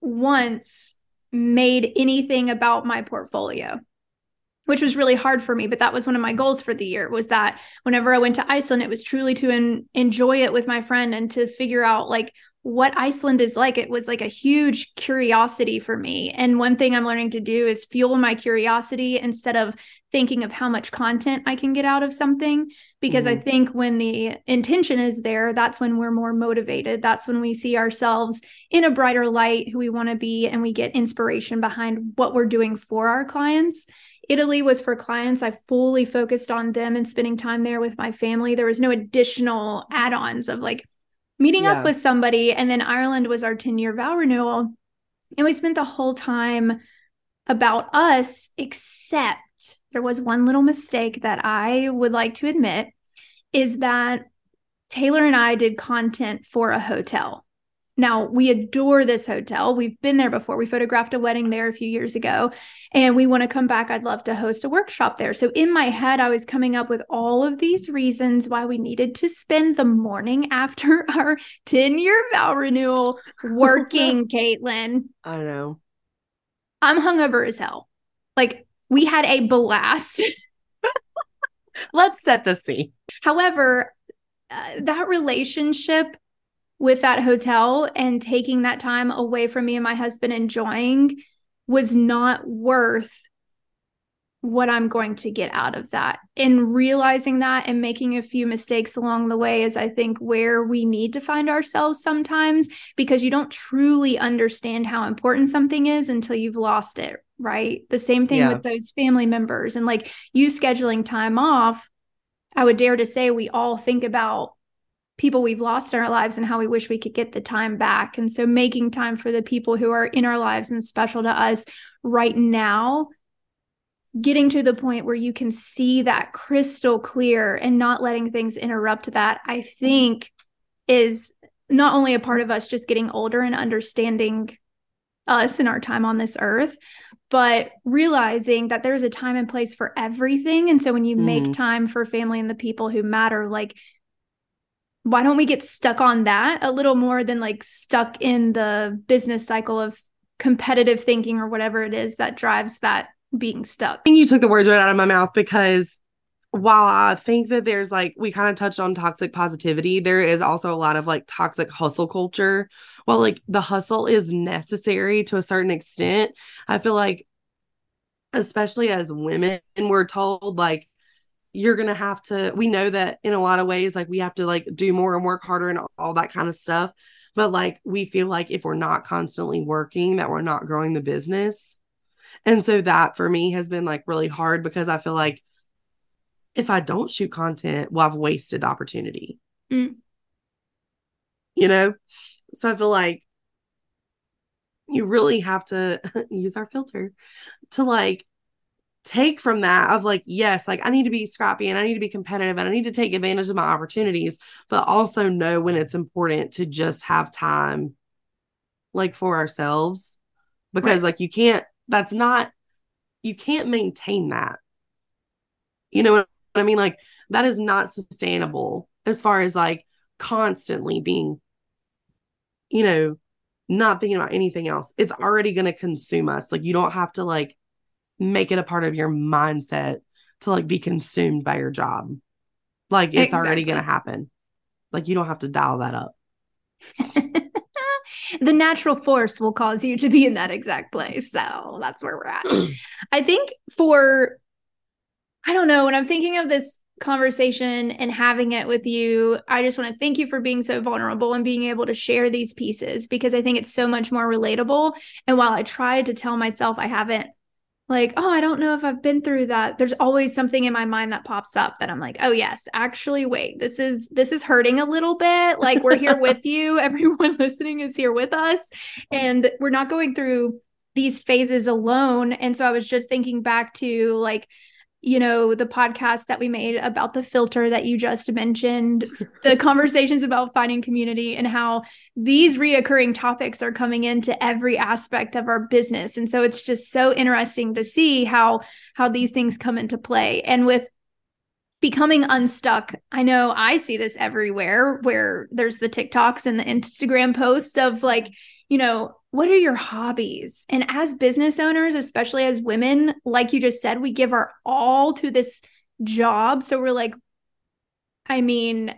[0.02, 0.96] once
[1.32, 3.80] made anything about my portfolio
[4.66, 6.86] which was really hard for me but that was one of my goals for the
[6.86, 10.54] year was that whenever i went to iceland it was truly to en- enjoy it
[10.54, 13.78] with my friend and to figure out like what Iceland is like.
[13.78, 16.30] It was like a huge curiosity for me.
[16.30, 19.76] And one thing I'm learning to do is fuel my curiosity instead of
[20.12, 22.70] thinking of how much content I can get out of something.
[23.00, 23.40] Because mm-hmm.
[23.40, 27.02] I think when the intention is there, that's when we're more motivated.
[27.02, 30.62] That's when we see ourselves in a brighter light, who we want to be, and
[30.62, 33.88] we get inspiration behind what we're doing for our clients.
[34.30, 35.42] Italy was for clients.
[35.42, 38.54] I fully focused on them and spending time there with my family.
[38.54, 40.88] There was no additional add ons of like,
[41.42, 41.80] meeting yeah.
[41.80, 42.54] up with somebody.
[42.54, 44.74] And then Ireland was our 10 year vow renewal.
[45.38, 46.82] And we spent the whole time
[47.48, 52.90] about us, except there was one little mistake that I would like to admit
[53.52, 54.26] is that
[54.90, 57.46] Taylor and I did content for a hotel
[58.02, 59.76] Now, we adore this hotel.
[59.76, 60.58] We've been there before.
[60.58, 62.52] We photographed a wedding there a few years ago,
[62.94, 63.92] and we want to come back.
[63.92, 65.36] I'd love to host a workshop there.
[65.36, 68.80] So, in my head, I was coming up with all of these reasons why we
[68.80, 71.38] needed to spend the morning after our
[71.68, 75.04] 10 year vow renewal working, Caitlin.
[75.24, 75.80] I know.
[76.82, 77.88] I'm hungover as hell.
[78.36, 80.24] Like, we had a blast.
[81.94, 82.94] Let's set the scene.
[83.22, 83.94] However,
[84.50, 86.18] uh, that relationship
[86.82, 91.22] with that hotel and taking that time away from me and my husband enjoying
[91.68, 93.12] was not worth
[94.42, 96.18] what I'm going to get out of that.
[96.36, 100.64] And realizing that and making a few mistakes along the way is, I think, where
[100.64, 102.68] we need to find ourselves sometimes
[102.98, 107.84] because you don't truly understand how important something is until you've lost it, right?
[107.92, 108.54] The same thing yeah.
[108.54, 111.88] with those family members and like you scheduling time off.
[112.56, 114.54] I would dare to say we all think about
[115.22, 117.78] people we've lost in our lives and how we wish we could get the time
[117.78, 118.18] back.
[118.18, 121.30] And so making time for the people who are in our lives and special to
[121.30, 121.64] us
[122.02, 123.10] right now,
[124.20, 128.58] getting to the point where you can see that crystal clear and not letting things
[128.58, 130.32] interrupt that, I think
[130.88, 131.34] is
[131.70, 134.58] not only a part of us just getting older and understanding
[135.28, 136.76] us and our time on this earth,
[137.30, 140.72] but realizing that there's a time and place for everything.
[140.72, 141.26] And so when you mm.
[141.26, 143.78] make time for family and the people who matter, like
[145.04, 149.02] why don't we get stuck on that a little more than like stuck in the
[149.08, 150.02] business cycle of
[150.38, 154.04] competitive thinking or whatever it is that drives that being stuck?
[154.04, 156.00] Think you took the words right out of my mouth because
[156.52, 160.42] while I think that there's like, we kind of touched on toxic positivity, there is
[160.42, 162.70] also a lot of like toxic hustle culture.
[163.06, 166.32] While like the hustle is necessary to a certain extent,
[166.68, 167.26] I feel like,
[168.34, 170.88] especially as women, we're told like,
[171.54, 174.20] you're going to have to we know that in a lot of ways like we
[174.20, 176.92] have to like do more and work harder and all that kind of stuff.
[177.36, 181.02] But like we feel like if we're not constantly working that we're not growing the
[181.02, 181.78] business.
[182.46, 185.44] And so that for me has been like really hard because i feel like
[186.56, 189.40] if i don't shoot content well i've wasted the opportunity.
[189.72, 189.96] Mm.
[191.56, 191.94] you know?
[192.54, 193.24] So i feel like
[194.88, 197.14] you really have to use our filter
[197.72, 198.26] to like
[199.04, 201.96] take from that of like yes like i need to be scrappy and i need
[201.96, 204.38] to be competitive and i need to take advantage of my opportunities
[204.70, 207.96] but also know when it's important to just have time
[208.94, 210.18] like for ourselves.
[210.74, 211.04] Because right.
[211.04, 212.52] like you can't that's not
[213.24, 214.60] you can't maintain that.
[215.92, 216.78] You know what i mean?
[216.78, 216.98] Like
[217.30, 219.86] that is not sustainable as far as like
[220.18, 221.42] constantly being
[222.70, 223.18] you know
[223.68, 224.94] not thinking about anything else.
[224.98, 226.52] It's already going to consume us.
[226.52, 227.56] Like you don't have to like
[228.22, 230.02] make it a part of your mindset
[230.42, 232.16] to like be consumed by your job.
[232.90, 233.48] Like it's exactly.
[233.48, 234.30] already going to happen.
[234.92, 236.12] Like you don't have to dial that up.
[238.42, 241.32] the natural force will cause you to be in that exact place.
[241.32, 242.46] So that's where we're at.
[243.12, 244.38] I think for,
[245.46, 249.64] I don't know, when I'm thinking of this conversation and having it with you, I
[249.64, 252.54] just want to thank you for being so vulnerable and being able to share these
[252.54, 254.94] pieces because I think it's so much more relatable.
[255.28, 257.28] And while I tried to tell myself I haven't
[257.92, 259.78] like, oh, I don't know if I've been through that.
[259.78, 263.26] There's always something in my mind that pops up that I'm like, oh yes, actually
[263.26, 265.60] wait, this is this is hurting a little bit.
[265.60, 266.80] Like we're here with you.
[266.80, 268.72] Everyone listening is here with us
[269.12, 270.60] and we're not going through
[270.96, 272.34] these phases alone.
[272.34, 274.48] And so I was just thinking back to like
[275.04, 279.06] you know, the podcast that we made about the filter that you just mentioned,
[279.42, 281.82] the conversations about finding community and how
[282.16, 286.18] these reoccurring topics are coming into every aspect of our business.
[286.18, 288.62] And so it's just so interesting to see how
[288.94, 290.44] how these things come into play.
[290.44, 290.88] And with
[291.82, 297.36] becoming unstuck, I know I see this everywhere where there's the TikToks and the Instagram
[297.36, 298.32] posts of like,
[298.70, 300.66] you know, what are your hobbies?
[300.70, 305.14] And as business owners, especially as women, like you just said, we give our all
[305.14, 305.62] to this
[306.04, 306.64] job.
[306.64, 307.16] So we're like,
[308.28, 308.94] I mean,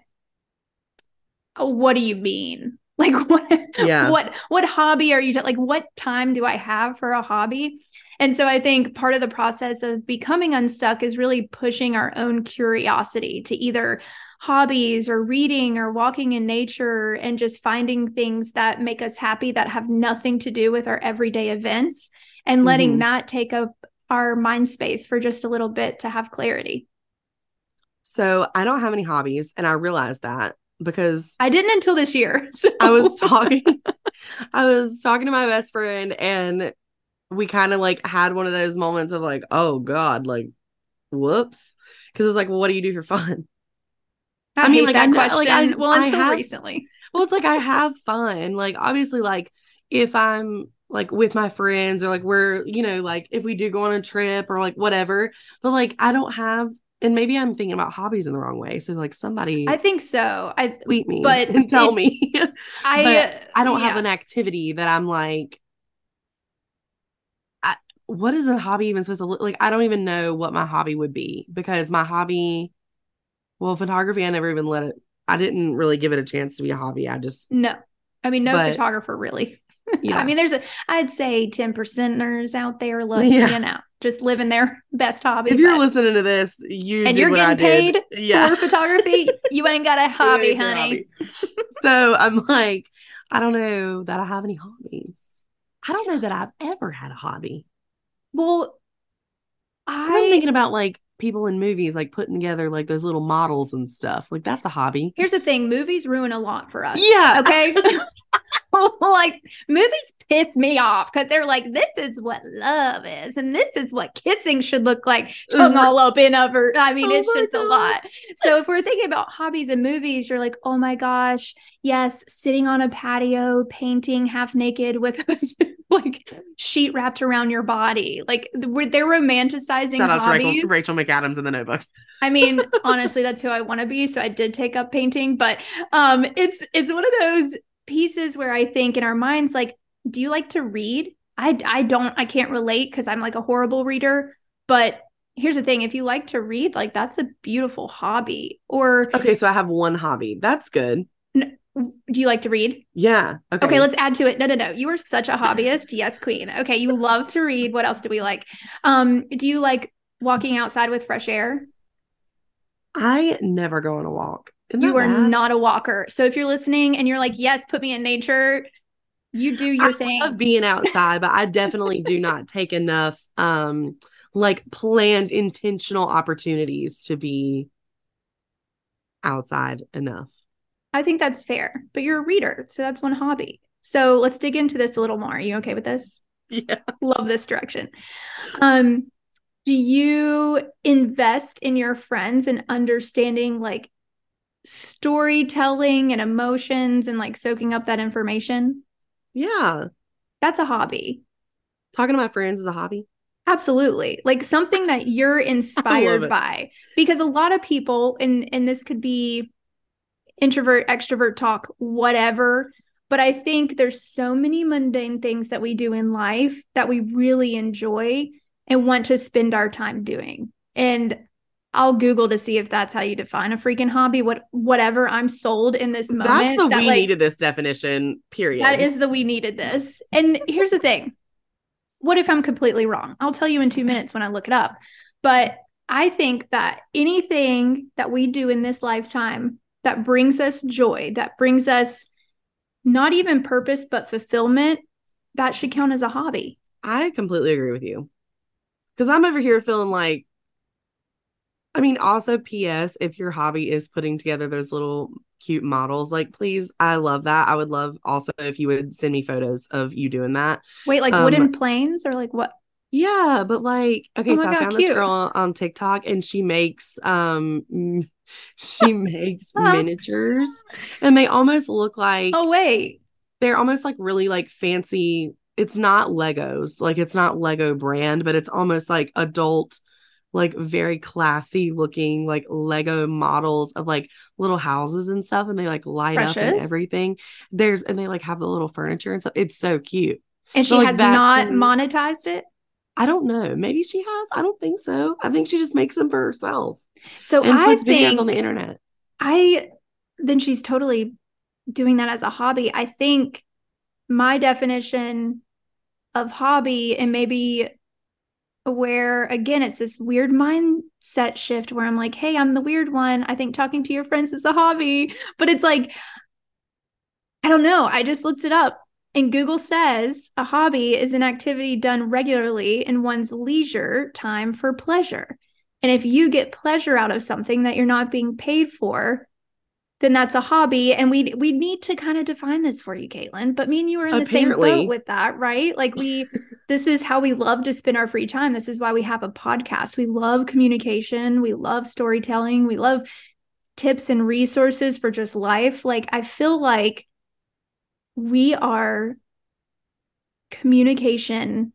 [1.60, 2.80] uh, what do you mean?
[2.96, 4.12] Like what yeah.
[4.12, 7.80] what what hobby are you t- like what time do I have for a hobby?
[8.20, 12.14] And so I think part of the process of becoming unstuck is really pushing our
[12.16, 14.00] own curiosity to either
[14.44, 19.54] hobbies or reading or walking in nature and just finding things that make us happy
[19.54, 22.10] that have nothing to do with our everyday events
[22.46, 23.00] and letting mm-hmm.
[23.00, 23.74] that take up
[24.10, 26.88] our mind space for just a little bit to have clarity.
[28.02, 32.14] So I don't have any hobbies and I realized that because I didn't until this
[32.14, 32.50] year.
[32.52, 32.70] So.
[32.82, 33.64] I was talking
[34.54, 36.74] I was talking to my best friend and
[37.32, 40.50] we kind of like had one of those moments of like, oh God, like
[41.12, 41.76] whoops.
[42.14, 43.48] Cause it was like, well, what do you do for fun?
[44.56, 45.38] I, I mean, like, that I question.
[45.40, 46.88] like, I- well, until have- recently.
[47.14, 48.54] Well, it's like I have fun.
[48.56, 49.52] Like obviously, like
[49.92, 53.70] if I'm like with my friends or like we're, you know, like if we do
[53.70, 56.70] go on a trip or like whatever, but like I don't have
[57.04, 58.80] and maybe I'm thinking about hobbies in the wrong way.
[58.80, 60.54] So like somebody I think so.
[60.58, 62.34] I tweet me but and tell it- me.
[62.84, 65.60] I But I don't have an activity that I'm like
[67.62, 67.76] I,
[68.08, 69.58] what is a hobby even supposed to look like?
[69.60, 72.72] I don't even know what my hobby would be because my hobby
[73.64, 74.96] well, photography I never even let it
[75.28, 77.08] I didn't really give it a chance to be a hobby.
[77.08, 77.74] I just no.
[78.24, 79.62] I mean, no But- photographer really.
[80.02, 80.18] yeah.
[80.18, 83.50] I mean, there's a I'd say 10 percenters out there looking, Yeah.
[83.50, 85.52] you know, just living their best hobby.
[85.52, 88.50] if you're but listening to this, you And you're getting paid yeah.
[88.50, 91.06] for photography, you ain't got a hobby, It is a honey.
[91.20, 91.54] hobby.
[91.82, 92.86] so I'm like,
[93.32, 95.26] I don't know that I have any hobbies.
[95.88, 97.66] I don't know that I've ever had a hobby.
[98.34, 98.78] Well,
[99.88, 103.90] I'm thinking about like people in movies, like putting together like those little models and
[103.90, 104.32] stuff.
[104.32, 105.14] Like that's a hobby.
[105.16, 107.00] here's the thing: movies ruin a lot for us.
[107.02, 107.42] Yeah.
[107.44, 107.76] Okay.
[109.02, 113.76] like movies piss me off because they're like, this is what love is, and this
[113.76, 115.36] is what kissing should look like.
[115.52, 115.88] Tongue uh-huh.
[115.88, 116.74] all up in of her.
[116.76, 118.06] I mean, Oh it's just a lot.
[118.38, 122.68] So if we're thinking about hobbies and movies, you're like, oh my gosh, yes, sitting
[122.68, 125.24] on a patio, painting half naked with
[125.94, 128.22] like sheet wrapped around your body.
[128.28, 130.30] Like th- they're romanticizing Shout out to.
[130.30, 131.86] Rachel, Rachel McAdams in the notebook.
[132.22, 134.08] I mean, honestly, that's who I want to be.
[134.08, 135.60] So I did take up painting, but
[135.92, 139.78] um it's it's one of those pieces where I think in our minds, like,
[140.10, 141.16] do you like to read?
[141.38, 144.36] I I don't I can't relate because I'm like a horrible reader.
[144.68, 145.02] But
[145.36, 148.62] here's the thing: if you like to read, like that's a beautiful hobby.
[148.68, 150.38] Or Okay, so I have one hobby.
[150.40, 151.08] That's good.
[151.76, 152.86] Do you like to read?
[152.94, 153.38] Yeah.
[153.52, 153.66] Okay.
[153.66, 154.38] Okay, let's add to it.
[154.38, 154.70] No, no, no.
[154.70, 155.88] You are such a hobbyist.
[155.92, 156.50] Yes, queen.
[156.50, 157.74] Okay, you love to read.
[157.74, 158.46] What else do we like?
[158.84, 161.68] Um, do you like walking outside with fresh air?
[162.96, 164.52] I never go on a walk.
[164.80, 165.30] You are bad?
[165.30, 166.06] not a walker.
[166.10, 168.66] So if you're listening and you're like, yes, put me in nature,
[169.32, 170.22] you do your I thing.
[170.22, 173.98] I love being outside, but I definitely do not take enough um
[174.36, 177.68] like planned intentional opportunities to be
[179.24, 180.43] outside enough.
[180.94, 182.66] I think that's fair, but you're a reader.
[182.70, 183.62] So that's one hobby.
[183.82, 185.32] So let's dig into this a little more.
[185.32, 186.22] Are you okay with this?
[186.50, 186.80] Yeah.
[187.02, 187.90] Love this direction.
[188.62, 189.12] Um,
[189.66, 193.90] do you invest in your friends and understanding like
[194.66, 198.84] storytelling and emotions and like soaking up that information?
[199.34, 199.86] Yeah.
[200.42, 201.24] That's a hobby.
[201.96, 203.08] Talking to my friends is a hobby.
[203.48, 204.22] Absolutely.
[204.24, 206.72] Like something that you're inspired by.
[206.96, 209.52] Because a lot of people and and this could be
[210.42, 212.72] introvert, extrovert talk, whatever,
[213.10, 217.00] but I think there's so many mundane things that we do in life that we
[217.00, 218.30] really enjoy
[218.66, 220.52] and want to spend our time doing.
[220.76, 221.20] And
[221.76, 224.22] I'll Google to see if that's how you define a freaking hobby.
[224.22, 226.30] What whatever I'm sold in this moment.
[226.30, 228.64] That's the that, we like, needed this definition, period.
[228.64, 230.02] that is the we needed this.
[230.12, 231.14] And here's the thing.
[232.00, 233.16] What if I'm completely wrong?
[233.20, 234.76] I'll tell you in 2 minutes when I look it up.
[235.22, 235.58] But
[235.90, 241.38] I think that anything that we do in this lifetime that brings us joy, that
[241.38, 242.10] brings us
[242.84, 244.80] not even purpose but fulfillment,
[245.36, 246.60] that should count as a hobby.
[246.84, 248.10] I completely agree with you.
[248.98, 250.26] Cause I'm over here feeling like
[251.76, 256.32] I mean, also PS, if your hobby is putting together those little cute models, like
[256.32, 257.48] please, I love that.
[257.48, 260.62] I would love also if you would send me photos of you doing that.
[260.86, 262.54] Wait, like Um, wooden planes or like what?
[262.92, 264.90] Yeah, but like, okay, Oh so I found cute.
[264.90, 267.66] this girl on TikTok and she makes um
[268.56, 269.72] she makes oh.
[269.72, 270.50] miniatures
[271.02, 273.02] and they almost look like Oh wait.
[273.42, 275.34] they're almost like really like fancy.
[275.58, 279.80] It's not Legos, like it's not Lego brand, but it's almost like adult,
[280.32, 285.68] like very classy looking like Lego models of like little houses and stuff, and they
[285.68, 287.18] like light up and everything.
[287.52, 289.34] There's and they like have the little furniture and stuff.
[289.36, 290.22] It's so cute.
[290.56, 292.46] And she But, like, has not to- monetized it.
[292.98, 293.56] I don't know.
[293.56, 294.28] Maybe she has.
[294.32, 295.16] I don't think so.
[295.22, 296.80] I think she just makes them for herself
[297.22, 298.80] So and I puts think videos on the internet.
[299.20, 299.70] I
[300.20, 301.16] then she's totally
[301.72, 302.72] doing that as a hobby.
[302.74, 303.44] I think
[304.10, 305.42] my definition
[306.16, 307.70] of hobby and maybe
[308.66, 313.24] where again it's this weird mindset shift where I'm like, "Hey, I'm the weird one.
[313.24, 315.94] I think talking to your friends is a hobby." But it's like
[317.44, 317.86] I don't know.
[317.92, 318.80] I just looked it up
[319.16, 324.74] and Google says a hobby is an activity done regularly in one's leisure time for
[324.74, 325.38] pleasure.
[325.84, 329.28] And if you get pleasure out of something that you're not being paid for,
[330.00, 330.94] then that's a hobby.
[330.94, 333.56] And we we need to kind of define this for you, Caitlin.
[333.56, 335.78] But me and you are in the same boat with that, right?
[335.78, 336.26] Like we
[336.68, 338.54] this is how we love to spend our free time.
[338.54, 339.98] This is why we have a podcast.
[339.98, 343.10] We love communication, we love storytelling, we love
[343.76, 347.06] tips and resources for just life, like I feel like
[348.16, 349.16] we are
[350.52, 351.74] communication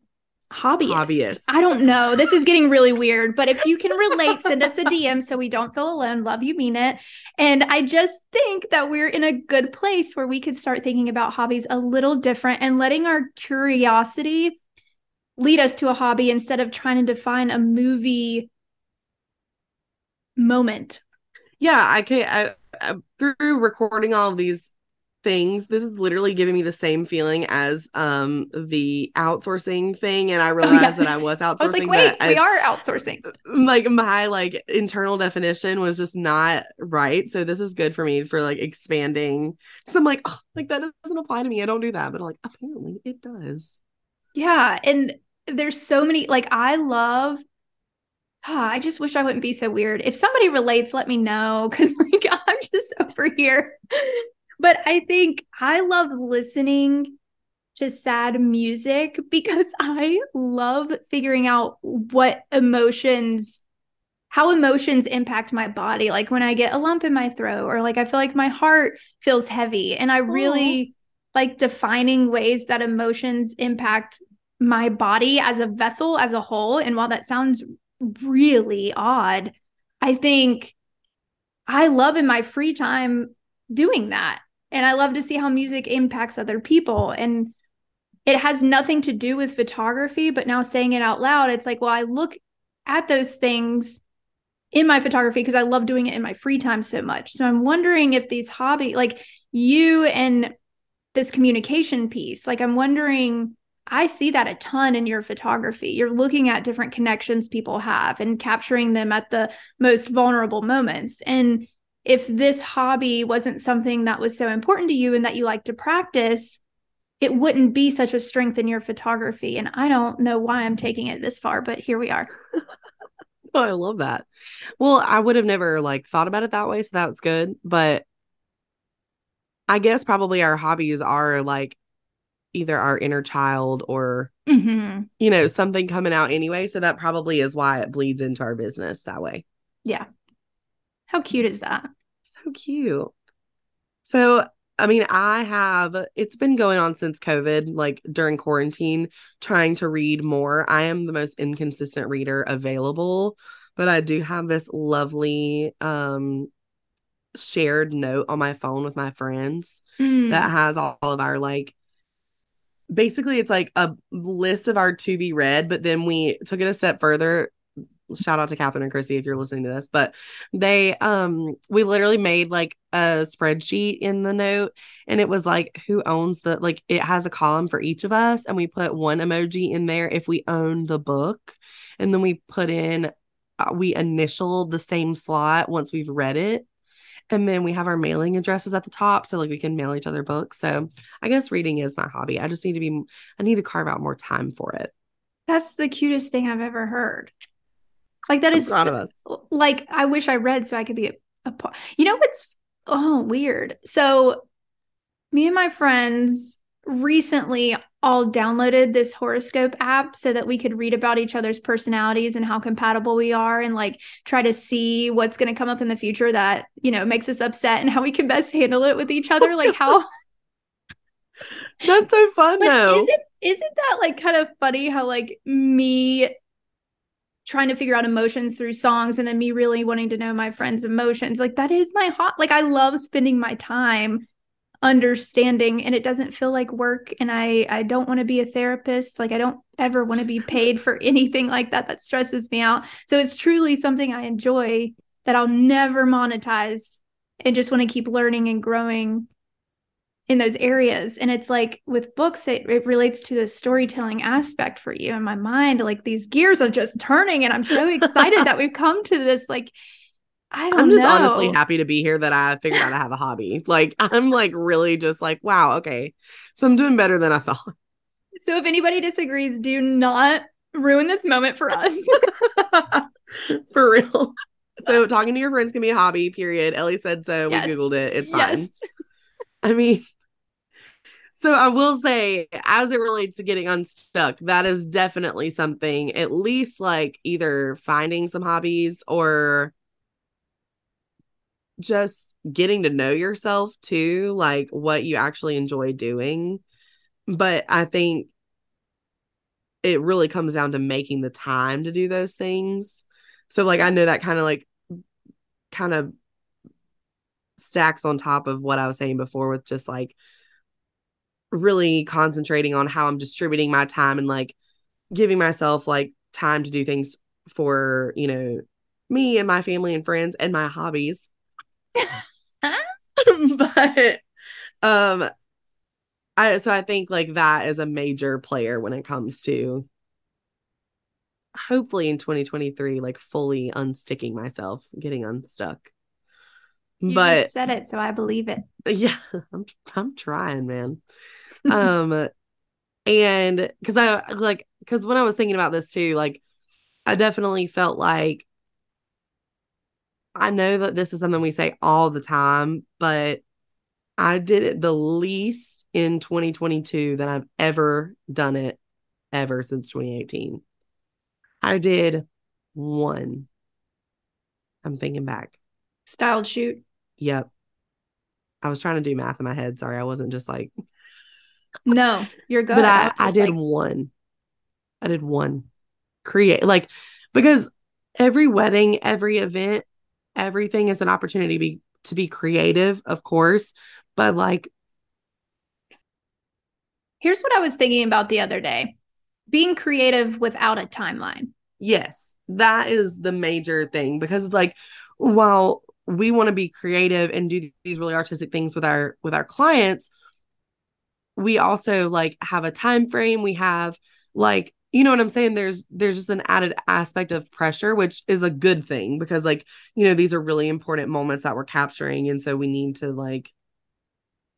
[0.51, 1.07] hobbyists.
[1.07, 1.43] Hobbyists.
[1.47, 2.15] I don't know.
[2.15, 5.37] This is getting really weird, but if you can relate, send us a DM so
[5.37, 6.23] we don't feel alone.
[6.23, 6.97] Love you, mean it.
[7.37, 11.09] And I just think that we're in a good place where we could start thinking
[11.09, 14.59] about hobbies a little different and letting our curiosity
[15.37, 18.49] lead us to a hobby instead of trying to define a movie
[20.35, 21.01] moment.
[21.59, 22.27] Yeah, I can.
[22.27, 24.71] I, I, through recording all of these
[25.23, 30.41] things this is literally giving me the same feeling as um the outsourcing thing and
[30.41, 30.91] i realized oh, yeah.
[30.91, 33.89] that i was outsourcing i was like wait we I, are outsourcing uh, uh, like
[33.89, 38.41] my like internal definition was just not right so this is good for me for
[38.41, 41.91] like expanding because i'm like oh, like that doesn't apply to me i don't do
[41.91, 43.81] that but like apparently it does
[44.35, 45.15] yeah and
[45.47, 47.39] there's so many like i love
[48.47, 50.01] Oh, I just wish I wouldn't be so weird.
[50.01, 53.73] If somebody relates, let me know because like I'm just over here
[54.59, 57.17] but I think I love listening
[57.75, 63.61] to sad music because I love figuring out what emotions
[64.31, 66.11] how emotions impact my body.
[66.11, 68.47] Like when I get a lump in my throat or like I feel like my
[68.47, 70.93] heart feels heavy and I really
[71.33, 74.21] like defining ways that emotions impact
[74.59, 76.77] my body as a vessel as a whole.
[76.77, 77.63] And while that sounds
[78.21, 79.51] really odd
[80.01, 80.75] I think
[81.67, 83.35] I love in my free time
[83.71, 84.41] doing that
[84.71, 87.11] and I love to see how music impacts other people.
[87.11, 87.53] And
[88.25, 91.81] it has nothing to do with photography, but now saying it out loud, it's like,
[91.81, 92.37] well, I look
[92.85, 94.01] at those things
[94.71, 97.31] in my photography because I love doing it in my free time so much.
[97.31, 100.53] So I'm wondering if these hobby, like you and
[101.15, 103.55] this communication piece, like I'm wondering,
[103.87, 105.89] I see that a ton in your photography.
[105.89, 109.49] You're looking at different connections people have and capturing them at the
[109.79, 111.21] most vulnerable moments.
[111.21, 111.67] And
[112.05, 115.65] if this hobby wasn't something that was so important to you and that you like
[115.65, 116.59] to practice,
[117.21, 119.57] it wouldn't be such a strength in your photography.
[119.57, 122.27] And I don't know why I'm taking it this far, but here we are.
[123.53, 124.25] oh, I love that.
[124.79, 127.55] Well, I would have never like thought about it that way, so that was good.
[127.63, 128.05] But
[129.67, 131.77] I guess probably our hobbies are like
[132.53, 135.03] either our inner child or mm-hmm.
[135.19, 136.67] you know something coming out anyway.
[136.67, 139.45] So that probably is why it bleeds into our business that way.
[139.83, 140.05] Yeah,
[141.09, 141.89] how cute is that?
[142.21, 143.07] So cute.
[144.03, 144.47] So,
[144.77, 149.09] I mean, I have, it's been going on since COVID, like during quarantine,
[149.41, 150.69] trying to read more.
[150.69, 153.37] I am the most inconsistent reader available,
[153.75, 156.51] but I do have this lovely, um,
[157.35, 160.29] shared note on my phone with my friends mm.
[160.29, 161.75] that has all, all of our like
[162.91, 166.67] basically it's like a list of our to be read but then we took it
[166.67, 167.51] a step further
[168.15, 170.15] shout out to Catherine and Chrissy if you're listening to this, but
[170.53, 174.71] they um we literally made like a spreadsheet in the note
[175.07, 178.11] and it was like who owns the like it has a column for each of
[178.11, 181.55] us and we put one emoji in there if we own the book.
[181.99, 183.11] And then we put in
[183.59, 186.65] uh, we initial the same slot once we've read it.
[187.29, 189.93] And then we have our mailing addresses at the top so like we can mail
[189.93, 190.59] each other books.
[190.59, 190.89] So
[191.21, 192.39] i guess reading is my hobby.
[192.39, 193.01] I just need to be
[193.39, 194.91] i need to carve out more time for it.
[195.47, 197.31] That's the cutest thing i've ever heard
[198.27, 199.07] like that is so,
[199.49, 201.13] like I wish I read so I could be a,
[201.45, 201.75] a part.
[201.97, 202.55] You know what's
[202.87, 203.77] oh weird.
[203.85, 204.43] So
[205.31, 210.93] me and my friends recently all downloaded this horoscope app so that we could read
[210.93, 215.37] about each other's personalities and how compatible we are and like try to see what's
[215.37, 218.01] going to come up in the future that you know makes us upset and how
[218.01, 220.03] we can best handle it with each other like how
[221.85, 226.33] that's so fun though isn't isn't that like kind of funny how like me
[227.49, 230.51] trying to figure out emotions through songs and then me really wanting to know my
[230.51, 231.39] friends' emotions.
[231.39, 234.27] Like that is my hot like I love spending my time
[234.83, 238.45] understanding and it doesn't feel like work and I I don't want to be a
[238.45, 239.17] therapist.
[239.17, 242.61] Like I don't ever want to be paid for anything like that that stresses me
[242.61, 242.83] out.
[243.07, 244.93] So it's truly something I enjoy
[245.25, 247.01] that I'll never monetize
[247.39, 249.27] and just want to keep learning and growing
[250.29, 254.77] in those areas and it's like with books it, it relates to the storytelling aspect
[254.79, 258.45] for you in my mind like these gears are just turning and i'm so excited
[258.45, 259.71] that we've come to this like
[260.51, 261.09] I don't I'm just know.
[261.09, 263.63] honestly happy to be here that I figured out I have a hobby.
[263.67, 266.13] Like I'm like really just like, wow, okay.
[266.55, 267.59] So I'm doing better than I thought.
[268.41, 271.93] So if anybody disagrees, do not ruin this moment for us.
[273.73, 274.33] for real.
[274.87, 276.73] So talking to your friends can be a hobby, period.
[276.73, 277.49] Ellie said so.
[277.49, 277.67] Yes.
[277.67, 278.15] We Googled it.
[278.15, 278.59] It's fine.
[278.59, 278.79] Yes.
[279.61, 280.05] I mean,
[281.39, 286.33] so I will say, as it relates to getting unstuck, that is definitely something, at
[286.33, 289.73] least like either finding some hobbies or
[291.79, 296.59] just getting to know yourself too, like what you actually enjoy doing.
[297.25, 298.27] But I think
[299.81, 303.05] it really comes down to making the time to do those things.
[303.47, 304.67] So like I know that kind of like
[305.71, 306.11] kind of
[307.57, 310.17] stacks on top of what I was saying before with just like
[311.51, 314.55] really concentrating on how I'm distributing my time and like
[315.13, 317.15] giving myself like time to do things
[317.55, 318.61] for, you know,
[319.09, 321.29] me and my family and friends and my hobbies.
[323.57, 324.19] but
[324.81, 325.29] um
[326.37, 329.85] I so I think like that is a major player when it comes to
[331.67, 335.89] hopefully in 2023 like fully unsticking myself, getting unstuck.
[337.01, 338.61] You but said it, so I believe it.
[338.85, 339.17] yeah,
[339.53, 341.01] I'm I'm trying, man.
[341.69, 342.29] Um
[343.05, 346.41] and cuz I like cuz when I was thinking about this too, like
[347.05, 348.45] I definitely felt like
[350.35, 353.41] I know that this is something we say all the time, but
[354.17, 358.79] I did it the least in 2022 that I've ever done it
[359.31, 360.61] ever since 2018.
[361.61, 362.27] I did
[362.73, 363.47] one.
[364.83, 365.57] I'm thinking back.
[366.05, 366.83] Styled shoot.
[367.17, 367.49] Yep.
[368.61, 369.79] I was trying to do math in my head.
[369.79, 370.71] Sorry, I wasn't just like.
[371.85, 372.75] No, you're good.
[372.75, 373.57] But I, I, I did like...
[373.57, 374.11] one.
[375.01, 375.65] I did one.
[376.23, 376.89] Create like
[377.33, 377.71] because
[378.17, 379.85] every wedding, every event,
[380.35, 383.73] everything is an opportunity to be to be creative, of course,
[384.15, 384.69] but like
[387.19, 388.95] Here's what I was thinking about the other day.
[389.49, 391.49] Being creative without a timeline.
[391.79, 394.75] Yes, that is the major thing because like
[395.17, 399.33] while we want to be creative and do these really artistic things with our with
[399.33, 400.09] our clients,
[401.39, 403.97] we also like have a time frame, we have
[404.33, 405.53] like you know what I'm saying?
[405.53, 409.65] There's there's just an added aspect of pressure, which is a good thing because like,
[409.95, 412.27] you know, these are really important moments that we're capturing.
[412.27, 413.51] And so we need to like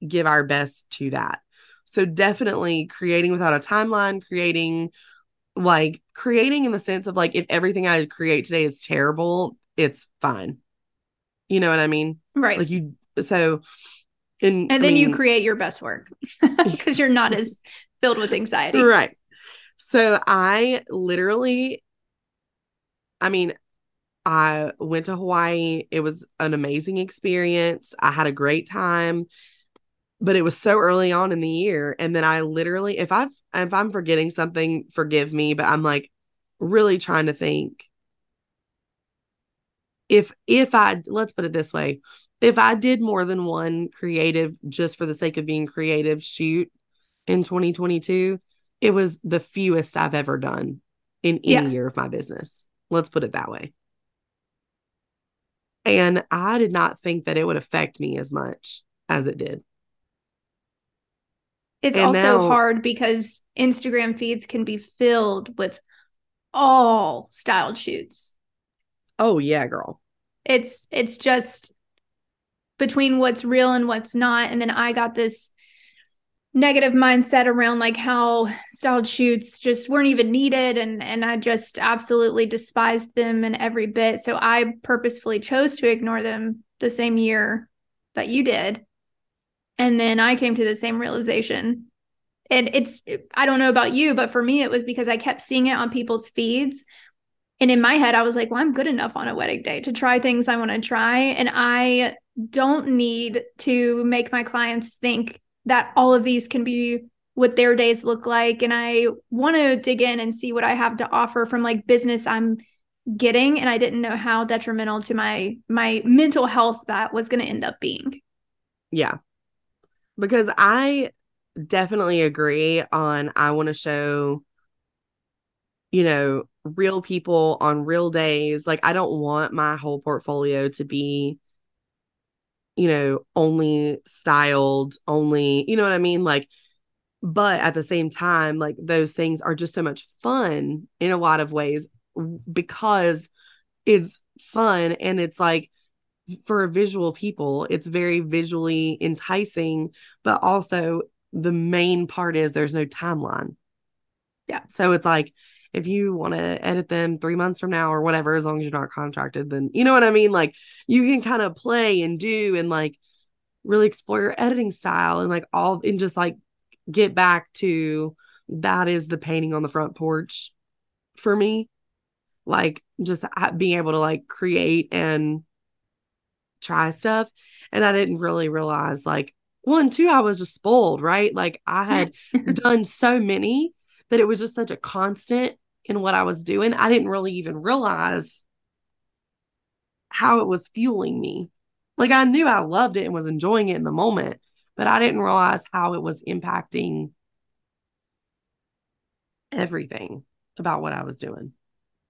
[0.05, 1.41] give our best to that.
[1.83, 4.91] So definitely creating without a timeline, creating
[5.57, 10.07] like creating in the sense of like if everything I create today is terrible, it's
[10.21, 10.59] fine.
[11.49, 12.19] You know what I mean?
[12.35, 12.57] Right.
[12.57, 13.61] Like you so
[14.41, 16.07] and, and then I mean, you create your best work
[16.41, 17.61] because you're not as
[18.01, 18.81] filled with anxiety.
[18.81, 19.17] Right.
[19.77, 21.83] So I literally,
[23.19, 23.53] I mean,
[24.25, 25.83] I went to Hawaii.
[25.91, 27.95] It was an amazing experience.
[27.99, 29.25] I had a great time,
[30.19, 31.95] but it was so early on in the year.
[31.97, 36.11] And then I literally, if I've, if I'm forgetting something, forgive me, but I'm like
[36.59, 37.85] really trying to think
[40.09, 42.01] if, if I, let's put it this way,
[42.41, 46.71] if I did more than one creative just for the sake of being creative shoot
[47.27, 48.39] in 2022,
[48.81, 50.81] it was the fewest I've ever done
[51.21, 51.67] in any yeah.
[51.67, 52.65] year of my business.
[52.89, 53.73] Let's put it that way.
[55.85, 59.63] And I did not think that it would affect me as much as it did.
[61.81, 65.79] It's and also now, hard because Instagram feeds can be filled with
[66.53, 68.33] all styled shoots.
[69.17, 70.01] Oh yeah, girl.
[70.45, 71.73] It's it's just
[72.81, 75.51] between what's real and what's not and then I got this
[76.53, 81.77] negative mindset around like how styled shoots just weren't even needed and and I just
[81.77, 84.19] absolutely despised them in every bit.
[84.19, 87.69] So I purposefully chose to ignore them the same year
[88.15, 88.83] that you did.
[89.77, 91.85] And then I came to the same realization.
[92.49, 93.03] And it's
[93.33, 95.77] I don't know about you, but for me it was because I kept seeing it
[95.77, 96.83] on people's feeds.
[97.61, 99.81] And in my head I was like, well, I'm good enough on a wedding day
[99.81, 102.17] to try things I want to try and I
[102.49, 107.75] don't need to make my clients think that all of these can be what their
[107.75, 108.61] days look like.
[108.61, 111.87] And i want to dig in and see what i have to offer from like
[111.87, 112.57] business i'm
[113.17, 113.59] getting.
[113.59, 117.49] And i didn't know how detrimental to my my mental health that was going to
[117.49, 118.21] end up being.
[118.91, 119.17] Yeah.
[120.17, 121.11] Because i
[121.67, 124.41] definitely agree on i want to show
[125.91, 128.67] you know real people on real days.
[128.67, 131.39] Like i don't want my whole portfolio to be
[132.75, 136.23] you know, only styled, only, you know what I mean?
[136.23, 136.47] Like,
[137.21, 141.17] but at the same time, like those things are just so much fun in a
[141.17, 141.87] lot of ways
[142.51, 143.29] because
[143.85, 145.69] it's fun and it's like
[146.45, 149.89] for visual people, it's very visually enticing,
[150.23, 151.01] but also
[151.33, 153.55] the main part is there's no timeline.
[154.47, 154.61] Yeah.
[154.69, 155.33] So it's like
[155.73, 158.63] if you want to edit them three months from now or whatever, as long as
[158.63, 160.31] you're not contracted, then you know what I mean?
[160.31, 160.55] Like
[160.87, 162.97] you can kind of play and do and like
[163.63, 166.35] really explore your editing style and like all and just like
[166.89, 168.15] get back to
[168.49, 170.51] that is the painting on the front porch
[171.17, 171.69] for me.
[172.45, 173.23] Like just
[173.55, 175.43] being able to like create and
[176.59, 177.29] try stuff.
[177.71, 181.33] And I didn't really realize like one, two, I was just spoiled, right?
[181.33, 182.13] Like I had
[182.55, 183.73] done so many
[184.09, 185.55] that it was just such a constant
[185.91, 186.73] in what I was doing.
[186.73, 188.43] I didn't really even realize
[190.09, 191.49] how it was fueling me.
[191.97, 194.39] Like I knew I loved it and was enjoying it in the moment,
[194.75, 197.11] but I didn't realize how it was impacting
[199.51, 200.23] everything
[200.57, 201.53] about what I was doing.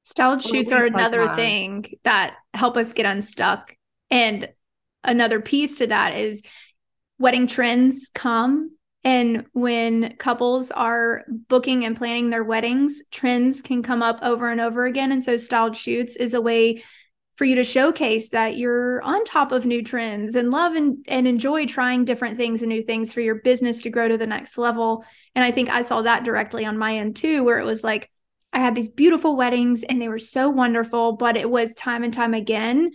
[0.03, 3.75] Styled shoots are another like thing that help us get unstuck.
[4.09, 4.49] And
[5.03, 6.43] another piece to that is
[7.19, 8.71] wedding trends come.
[9.03, 14.61] And when couples are booking and planning their weddings, trends can come up over and
[14.61, 15.11] over again.
[15.11, 16.83] And so, styled shoots is a way
[17.35, 21.27] for you to showcase that you're on top of new trends and love and, and
[21.27, 24.59] enjoy trying different things and new things for your business to grow to the next
[24.59, 25.03] level.
[25.33, 28.11] And I think I saw that directly on my end too, where it was like,
[28.53, 32.13] I had these beautiful weddings and they were so wonderful, but it was time and
[32.13, 32.91] time again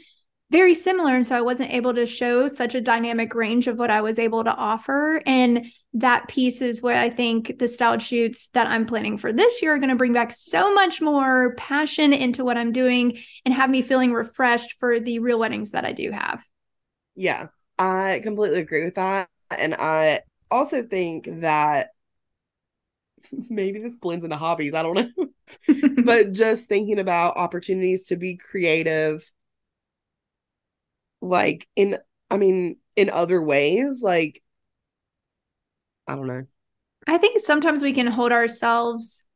[0.51, 1.15] very similar.
[1.15, 4.19] And so I wasn't able to show such a dynamic range of what I was
[4.19, 5.23] able to offer.
[5.27, 9.63] And that piece is where I think the styled shoots that I'm planning for this
[9.63, 13.55] year are going to bring back so much more passion into what I'm doing and
[13.55, 16.45] have me feeling refreshed for the real weddings that I do have.
[17.15, 17.47] Yeah,
[17.79, 19.31] I completely agree with that.
[19.51, 20.21] And I
[20.51, 21.89] also think that
[23.49, 24.75] maybe this blends into hobbies.
[24.75, 25.29] I don't know.
[26.05, 29.25] but just thinking about opportunities to be creative,
[31.23, 31.97] like in,
[32.31, 34.43] I mean, in other ways, like,
[36.07, 36.45] I don't know.
[37.07, 39.27] I think sometimes we can hold ourselves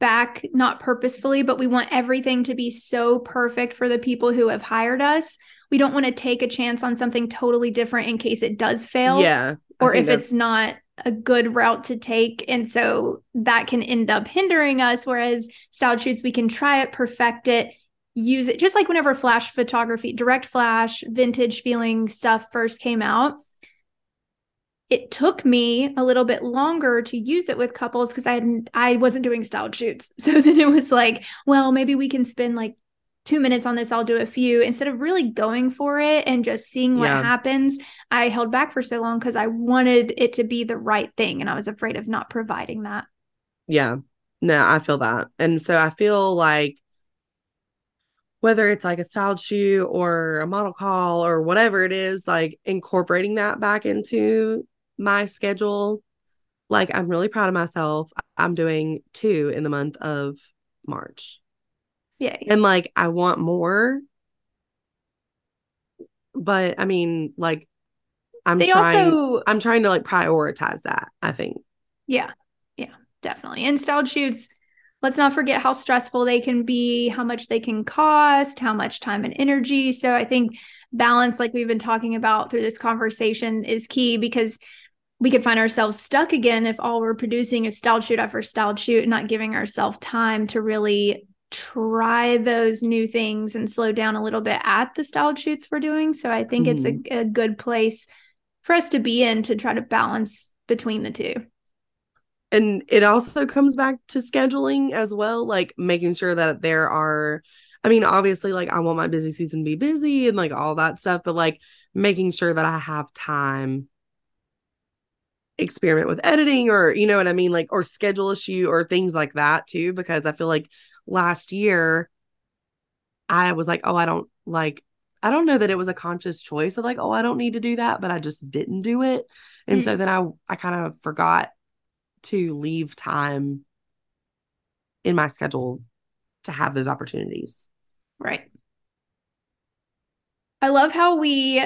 [0.00, 4.48] back, not purposefully, but we want everything to be so perfect for the people who
[4.48, 5.38] have hired us.
[5.70, 8.86] We don't want to take a chance on something totally different in case it does
[8.86, 9.20] fail.
[9.20, 9.56] Yeah.
[9.80, 12.44] Or if it's not a good route to take.
[12.48, 15.06] And so that can end up hindering us.
[15.06, 17.72] Whereas styled shoots, we can try it, perfect it,
[18.14, 18.58] use it.
[18.58, 23.36] Just like whenever flash photography, direct flash, vintage feeling stuff first came out,
[24.90, 28.68] it took me a little bit longer to use it with couples because I hadn't
[28.74, 30.12] I wasn't doing styled shoots.
[30.20, 32.76] So then it was like, well, maybe we can spend like
[33.24, 34.60] two minutes on this, I'll do a few.
[34.60, 37.22] Instead of really going for it and just seeing what yeah.
[37.22, 37.78] happens,
[38.10, 41.40] I held back for so long because I wanted it to be the right thing.
[41.40, 43.06] And I was afraid of not providing that.
[43.66, 43.98] Yeah.
[44.40, 45.28] No, I feel that.
[45.38, 46.78] And so I feel like
[48.40, 52.58] whether it's like a styled shoe or a model call or whatever it is, like
[52.64, 54.66] incorporating that back into
[55.00, 56.02] my schedule.
[56.68, 58.12] Like I'm really proud of myself.
[58.36, 60.36] I'm doing two in the month of
[60.86, 61.40] March.
[62.18, 62.36] Yeah.
[62.46, 64.00] And like I want more.
[66.34, 67.66] But I mean, like
[68.46, 71.56] I'm they trying also, I'm trying to like prioritize that, I think.
[72.06, 72.30] Yeah.
[72.76, 73.64] Yeah, definitely.
[73.64, 74.48] And styled shoots,
[75.02, 79.00] let's not forget how stressful they can be, how much they can cost, how much
[79.00, 79.92] time and energy.
[79.92, 80.56] So I think
[80.92, 84.58] balance, like we've been talking about through this conversation, is key because
[85.20, 88.78] we could find ourselves stuck again if all we're producing is styled shoot after styled
[88.78, 94.16] shoot and not giving ourselves time to really try those new things and slow down
[94.16, 96.14] a little bit at the styled shoots we're doing.
[96.14, 96.76] So I think mm-hmm.
[96.76, 97.18] it's a, mm-hmm.
[97.18, 98.06] a good place
[98.62, 101.34] for us to be in to try to balance between the two.
[102.52, 107.42] And it also comes back to scheduling as well, like making sure that there are,
[107.84, 110.76] I mean, obviously, like I want my busy season to be busy and like all
[110.76, 111.60] that stuff, but like
[111.94, 113.88] making sure that I have time
[115.60, 119.14] experiment with editing or you know what I mean like or schedule issue or things
[119.14, 120.68] like that too because I feel like
[121.06, 122.10] last year
[123.30, 124.82] I was like, oh, I don't like,
[125.22, 127.52] I don't know that it was a conscious choice of like, oh, I don't need
[127.52, 129.24] to do that, but I just didn't do it.
[129.66, 131.50] And mm so then I, I kind of forgot
[132.24, 133.64] to leave time
[135.04, 135.80] in my schedule
[136.44, 137.68] to have those opportunities.
[138.18, 138.50] Right.
[140.60, 141.64] I love how we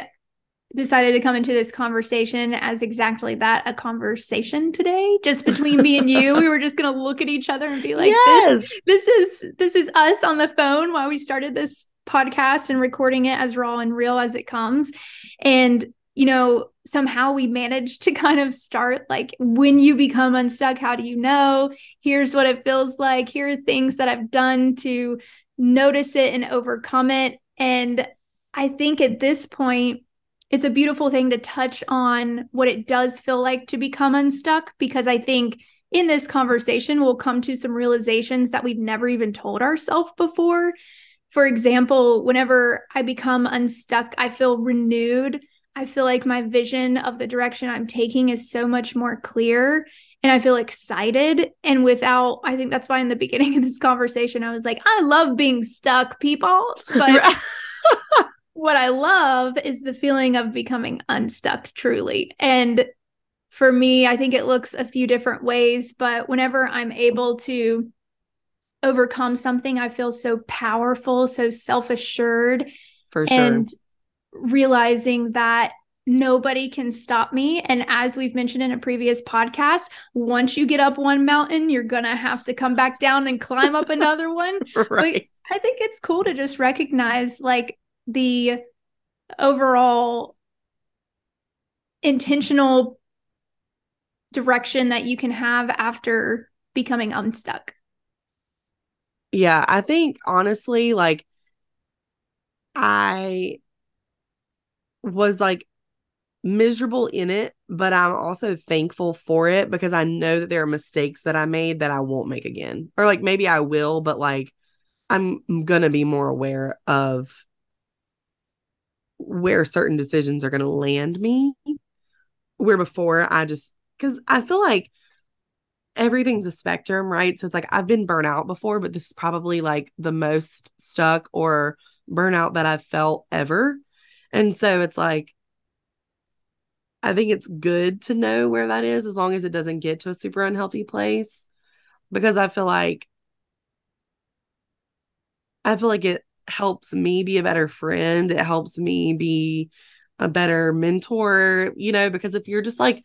[0.74, 5.18] decided to come into this conversation as exactly that a conversation today.
[5.22, 7.82] Just between me and you we were just going to look at each other and
[7.82, 8.62] be like yes.
[8.62, 12.80] this, this is this is us on the phone while we started this podcast and
[12.80, 14.90] recording it as raw and real as it comes.
[15.40, 20.78] And you know somehow we managed to kind of start like when you become unstuck
[20.78, 21.70] how do you know?
[22.00, 23.28] Here's what it feels like.
[23.28, 25.20] Here are things that i've done to
[25.56, 27.38] notice it and overcome it.
[27.58, 28.06] And
[28.52, 30.03] i think at this point
[30.55, 34.72] it's a beautiful thing to touch on what it does feel like to become unstuck
[34.78, 39.32] because I think in this conversation we'll come to some realizations that we've never even
[39.32, 40.72] told ourselves before.
[41.30, 45.40] For example, whenever I become unstuck, I feel renewed.
[45.74, 49.88] I feel like my vision of the direction I'm taking is so much more clear
[50.22, 51.50] and I feel excited.
[51.64, 54.80] And without, I think that's why in the beginning of this conversation, I was like,
[54.86, 56.76] I love being stuck, people.
[56.94, 57.36] But
[58.55, 62.34] what I love is the feeling of becoming unstuck truly.
[62.38, 62.86] And
[63.50, 67.90] for me, I think it looks a few different ways, but whenever I'm able to
[68.82, 72.70] overcome something, I feel so powerful, so self assured.
[73.11, 73.38] For sure.
[73.38, 73.70] And
[74.32, 75.72] realizing that
[76.07, 77.61] nobody can stop me.
[77.61, 81.82] And as we've mentioned in a previous podcast, once you get up one mountain, you're
[81.82, 84.61] going to have to come back down and climb up another one.
[84.90, 85.28] right.
[85.48, 88.61] But I think it's cool to just recognize like the
[89.38, 90.36] overall
[92.02, 92.98] intentional
[94.32, 97.74] direction that you can have after becoming unstuck.
[99.32, 101.26] Yeah, I think honestly, like,
[102.74, 103.59] I
[105.02, 105.66] was like
[106.42, 110.66] miserable in it, but I'm also thankful for it because I know that there are
[110.66, 112.90] mistakes that I made that I won't make again.
[112.96, 114.52] Or like maybe I will, but like
[115.09, 115.42] I'm
[115.82, 117.32] to be more aware of
[119.18, 121.54] where certain decisions are going to land me.
[122.56, 124.90] Where before I just, because I feel like
[125.96, 127.38] everything's a spectrum, right?
[127.38, 130.70] So it's like I've been burnt out before, but this is probably like the most
[130.78, 131.76] stuck or
[132.10, 133.76] burnout that I've felt ever.
[134.32, 135.34] And so it's like,
[137.02, 140.00] I think it's good to know where that is as long as it doesn't get
[140.00, 141.48] to a super unhealthy place
[142.10, 143.06] because I feel like
[145.64, 148.30] I feel like it helps me be a better friend.
[148.30, 149.70] It helps me be
[150.18, 153.03] a better mentor, you know, because if you're just like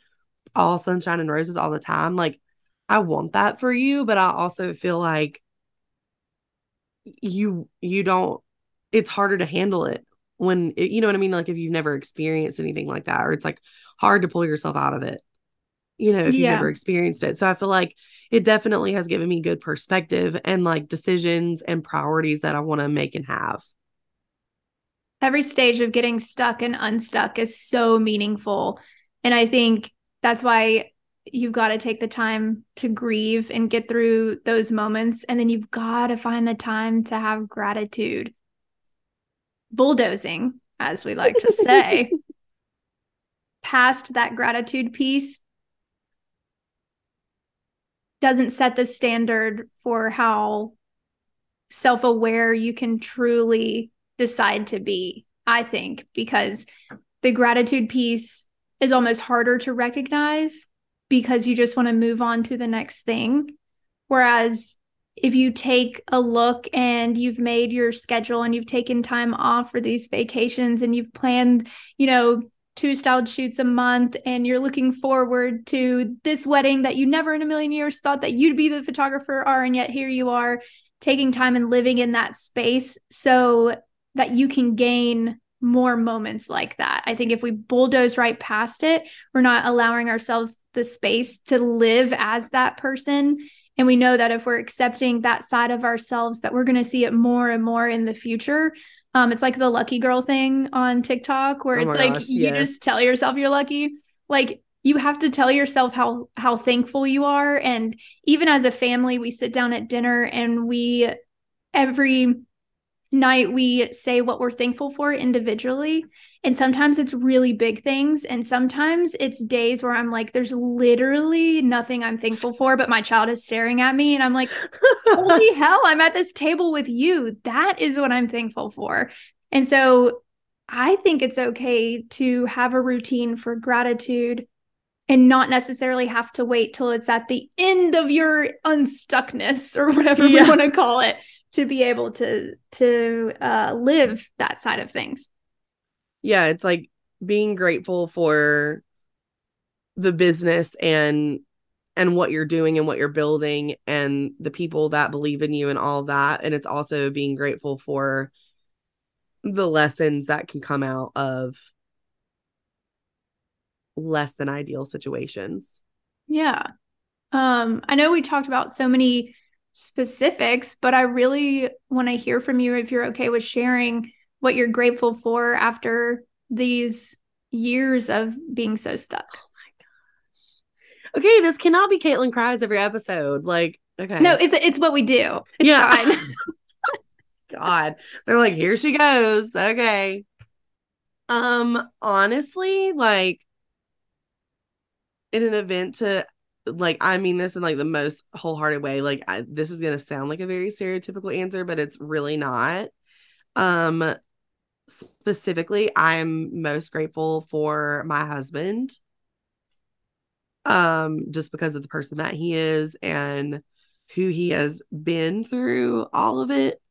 [0.55, 2.39] all sunshine and roses all the time, like
[2.87, 5.41] I want that for you, but I also feel like
[7.21, 8.41] you you don't
[8.91, 10.05] it's harder to handle it
[10.37, 13.25] when it, you know what I mean like if you've never experienced anything like that
[13.25, 13.59] or it's like
[13.97, 15.21] hard to pull yourself out of it
[15.99, 17.37] you know if you've never experienced it.
[17.37, 17.95] So I feel like
[18.31, 22.81] it definitely has given me good perspective and like decisions and priorities that I want
[22.81, 23.61] to make and have.
[25.21, 28.79] Every stage of getting stuck and unstuck is so meaningful.
[29.23, 29.91] And I think
[30.21, 30.91] that's why
[31.25, 35.23] you've got to take the time to grieve and get through those moments.
[35.25, 38.33] And then you've got to find the time to have gratitude.
[39.71, 42.11] Bulldozing, as we like to say,
[43.61, 45.39] past that gratitude piece
[48.21, 50.73] doesn't set the standard for how
[51.69, 56.65] self aware you can truly decide to be, I think, because
[57.21, 58.45] the gratitude piece
[58.79, 60.67] is almost harder to recognize
[61.09, 63.49] because you just want to move on to the next thing.
[64.07, 64.77] Whereas
[65.15, 69.71] if you take a look and you've made your schedule and you've taken time off
[69.71, 71.67] for these vacations and you've planned,
[71.97, 72.41] you know,
[72.79, 77.33] two styled shoots a month and you're looking forward to this wedding that you never
[77.33, 80.29] in a million years thought that you'd be the photographer are and yet here you
[80.29, 80.61] are
[81.01, 83.75] taking time and living in that space so
[84.15, 87.03] that you can gain more moments like that.
[87.05, 89.03] I think if we bulldoze right past it,
[89.33, 93.39] we're not allowing ourselves the space to live as that person
[93.79, 96.83] and we know that if we're accepting that side of ourselves, that we're going to
[96.83, 98.73] see it more and more in the future.
[99.13, 102.43] Um, it's like the lucky girl thing on TikTok where oh it's like gosh, you
[102.43, 102.69] yes.
[102.69, 103.93] just tell yourself you're lucky.
[104.27, 107.57] Like you have to tell yourself how how thankful you are.
[107.57, 111.09] And even as a family, we sit down at dinner and we
[111.73, 112.35] every
[113.11, 116.05] night we say what we're thankful for individually.
[116.43, 121.61] And sometimes it's really big things and sometimes it's days where i'm like there's literally
[121.61, 124.49] nothing i'm thankful for but my child is staring at me and i'm like
[125.05, 127.37] holy hell i'm at this table with you.
[127.43, 129.11] That is what i'm thankful for.
[129.51, 130.21] And so
[130.69, 134.47] i think it's okay to have a routine for gratitude
[135.09, 139.91] and not necessarily have to wait till it's at the end of your unstuckness or
[139.91, 140.43] whatever yeah.
[140.43, 141.17] we want to call it
[141.53, 145.29] to be able to to uh, live that side of things.
[146.21, 146.89] Yeah, it's like
[147.25, 148.83] being grateful for
[149.95, 151.41] the business and
[151.95, 155.67] and what you're doing and what you're building and the people that believe in you
[155.67, 158.31] and all that and it's also being grateful for
[159.43, 161.57] the lessons that can come out of
[163.97, 165.83] less than ideal situations.
[166.27, 166.63] Yeah.
[167.33, 169.35] Um I know we talked about so many
[169.79, 174.11] specifics, but I really want to hear from you if you're okay with sharing
[174.41, 177.17] what you're grateful for after these
[177.51, 179.25] years of being so stuck.
[179.33, 181.23] Oh my gosh.
[181.23, 183.45] Okay, this cannot be Caitlin cries every episode.
[183.45, 184.19] Like, okay.
[184.19, 185.39] No, it's it's what we do.
[185.59, 186.21] It's yeah.
[187.51, 187.95] God.
[188.25, 189.49] They're like, here she goes.
[189.55, 190.25] Okay.
[191.29, 193.45] Um, honestly, like
[195.31, 196.25] in an event to
[196.71, 199.01] like I mean this in like the most wholehearted way.
[199.01, 202.89] Like I, this is gonna sound like a very stereotypical answer, but it's really not.
[203.55, 204.15] Um,
[204.87, 208.91] specifically, I'm most grateful for my husband.
[210.65, 213.61] Um, just because of the person that he is and
[214.15, 216.81] who he has been through all of it.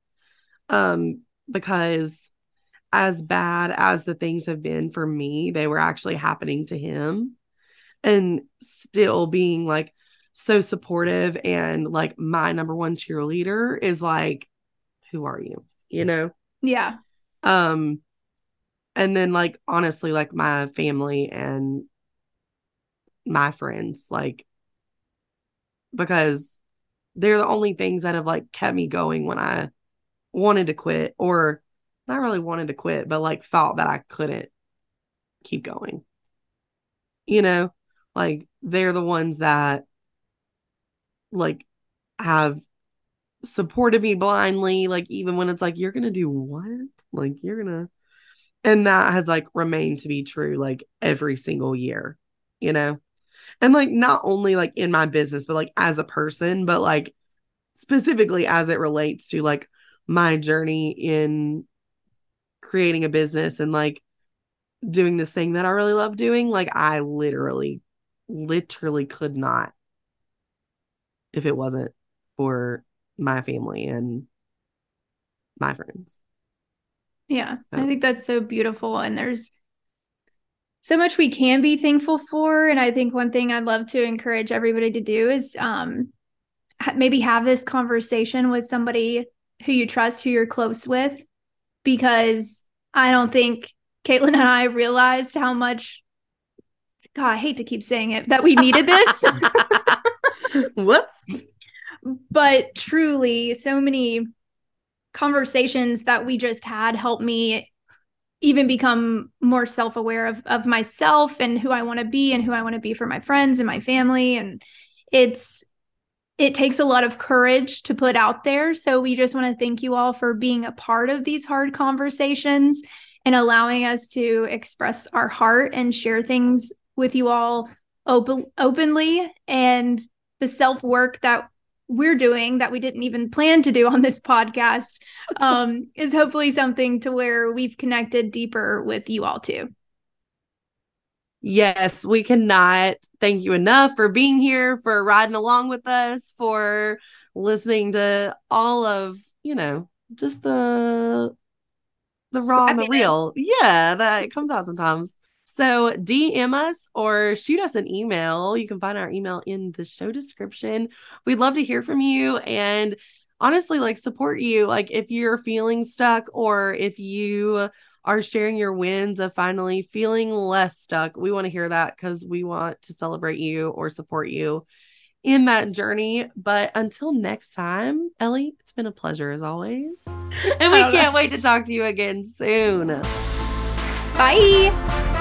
[0.68, 2.30] Um, because
[2.92, 7.37] as bad as the things have been for me, they were actually happening to him
[8.02, 9.92] and still being like
[10.32, 14.48] so supportive and like my number one cheerleader is like
[15.10, 16.30] who are you you know?
[16.62, 16.96] Yeah.
[17.42, 18.00] Um
[18.94, 21.84] and then like honestly like my family and
[23.26, 24.46] my friends like
[25.94, 26.58] because
[27.16, 29.70] they're the only things that have like kept me going when I
[30.32, 31.62] wanted to quit or
[32.06, 34.50] not really wanted to quit but like thought that I couldn't
[35.44, 36.04] keep going
[37.26, 37.72] you know
[38.18, 39.84] like they're the ones that
[41.30, 41.64] like
[42.18, 42.58] have
[43.44, 46.88] supported me blindly like even when it's like you're gonna do what?
[47.12, 47.88] Like you're gonna
[48.64, 52.18] and that has like remained to be true like every single year
[52.58, 52.98] you know?
[53.60, 57.14] And like not only like in my business but like as a person but like
[57.74, 59.68] specifically as it relates to like
[60.08, 61.64] my journey in
[62.60, 64.02] creating a business and like
[64.88, 67.80] doing this thing that I really love doing like I literally
[68.28, 69.72] literally could not
[71.32, 71.92] if it wasn't
[72.36, 72.84] for
[73.18, 74.24] my family and
[75.58, 76.20] my friends.
[77.28, 77.66] Yeah, so.
[77.72, 78.98] I think that's so beautiful.
[78.98, 79.52] And there's
[80.80, 82.68] so much we can be thankful for.
[82.68, 86.12] And I think one thing I'd love to encourage everybody to do is um,
[86.94, 89.26] maybe have this conversation with somebody
[89.64, 91.20] who you trust, who you're close with,
[91.82, 92.64] because
[92.94, 93.72] I don't think
[94.04, 96.02] Caitlin and I realized how much
[97.14, 99.24] God, I hate to keep saying it, that we needed this.
[100.76, 101.14] Whoops.
[102.30, 104.26] But truly, so many
[105.12, 107.72] conversations that we just had helped me
[108.40, 112.52] even become more self-aware of of myself and who I want to be and who
[112.52, 114.62] I want to be for my friends and my family and
[115.12, 115.64] it's
[116.36, 119.58] it takes a lot of courage to put out there so we just want to
[119.58, 122.80] thank you all for being a part of these hard conversations
[123.24, 127.70] and allowing us to express our heart and share things with you all
[128.06, 130.00] open openly and
[130.40, 131.48] the self work that
[131.88, 134.98] we're doing that we didn't even plan to do on this podcast
[135.38, 139.68] um, is hopefully something to where we've connected deeper with you all too.
[141.40, 146.98] Yes, we cannot thank you enough for being here, for riding along with us, for
[147.34, 151.30] listening to all of, you know, just the
[152.32, 153.32] the raw and the real.
[153.36, 155.14] Yeah, that comes out sometimes.
[155.58, 158.56] So DM us or shoot us an email.
[158.56, 160.90] You can find our email in the show description.
[161.26, 162.94] We'd love to hear from you and
[163.40, 164.68] honestly like support you.
[164.68, 167.70] Like if you're feeling stuck or if you
[168.04, 172.24] are sharing your wins of finally feeling less stuck, we want to hear that because
[172.24, 174.64] we want to celebrate you or support you
[175.24, 176.30] in that journey.
[176.36, 180.06] But until next time, Ellie, it's been a pleasure as always.
[180.60, 183.00] And we oh, can't wait to talk to you again soon.
[184.14, 185.17] Bye.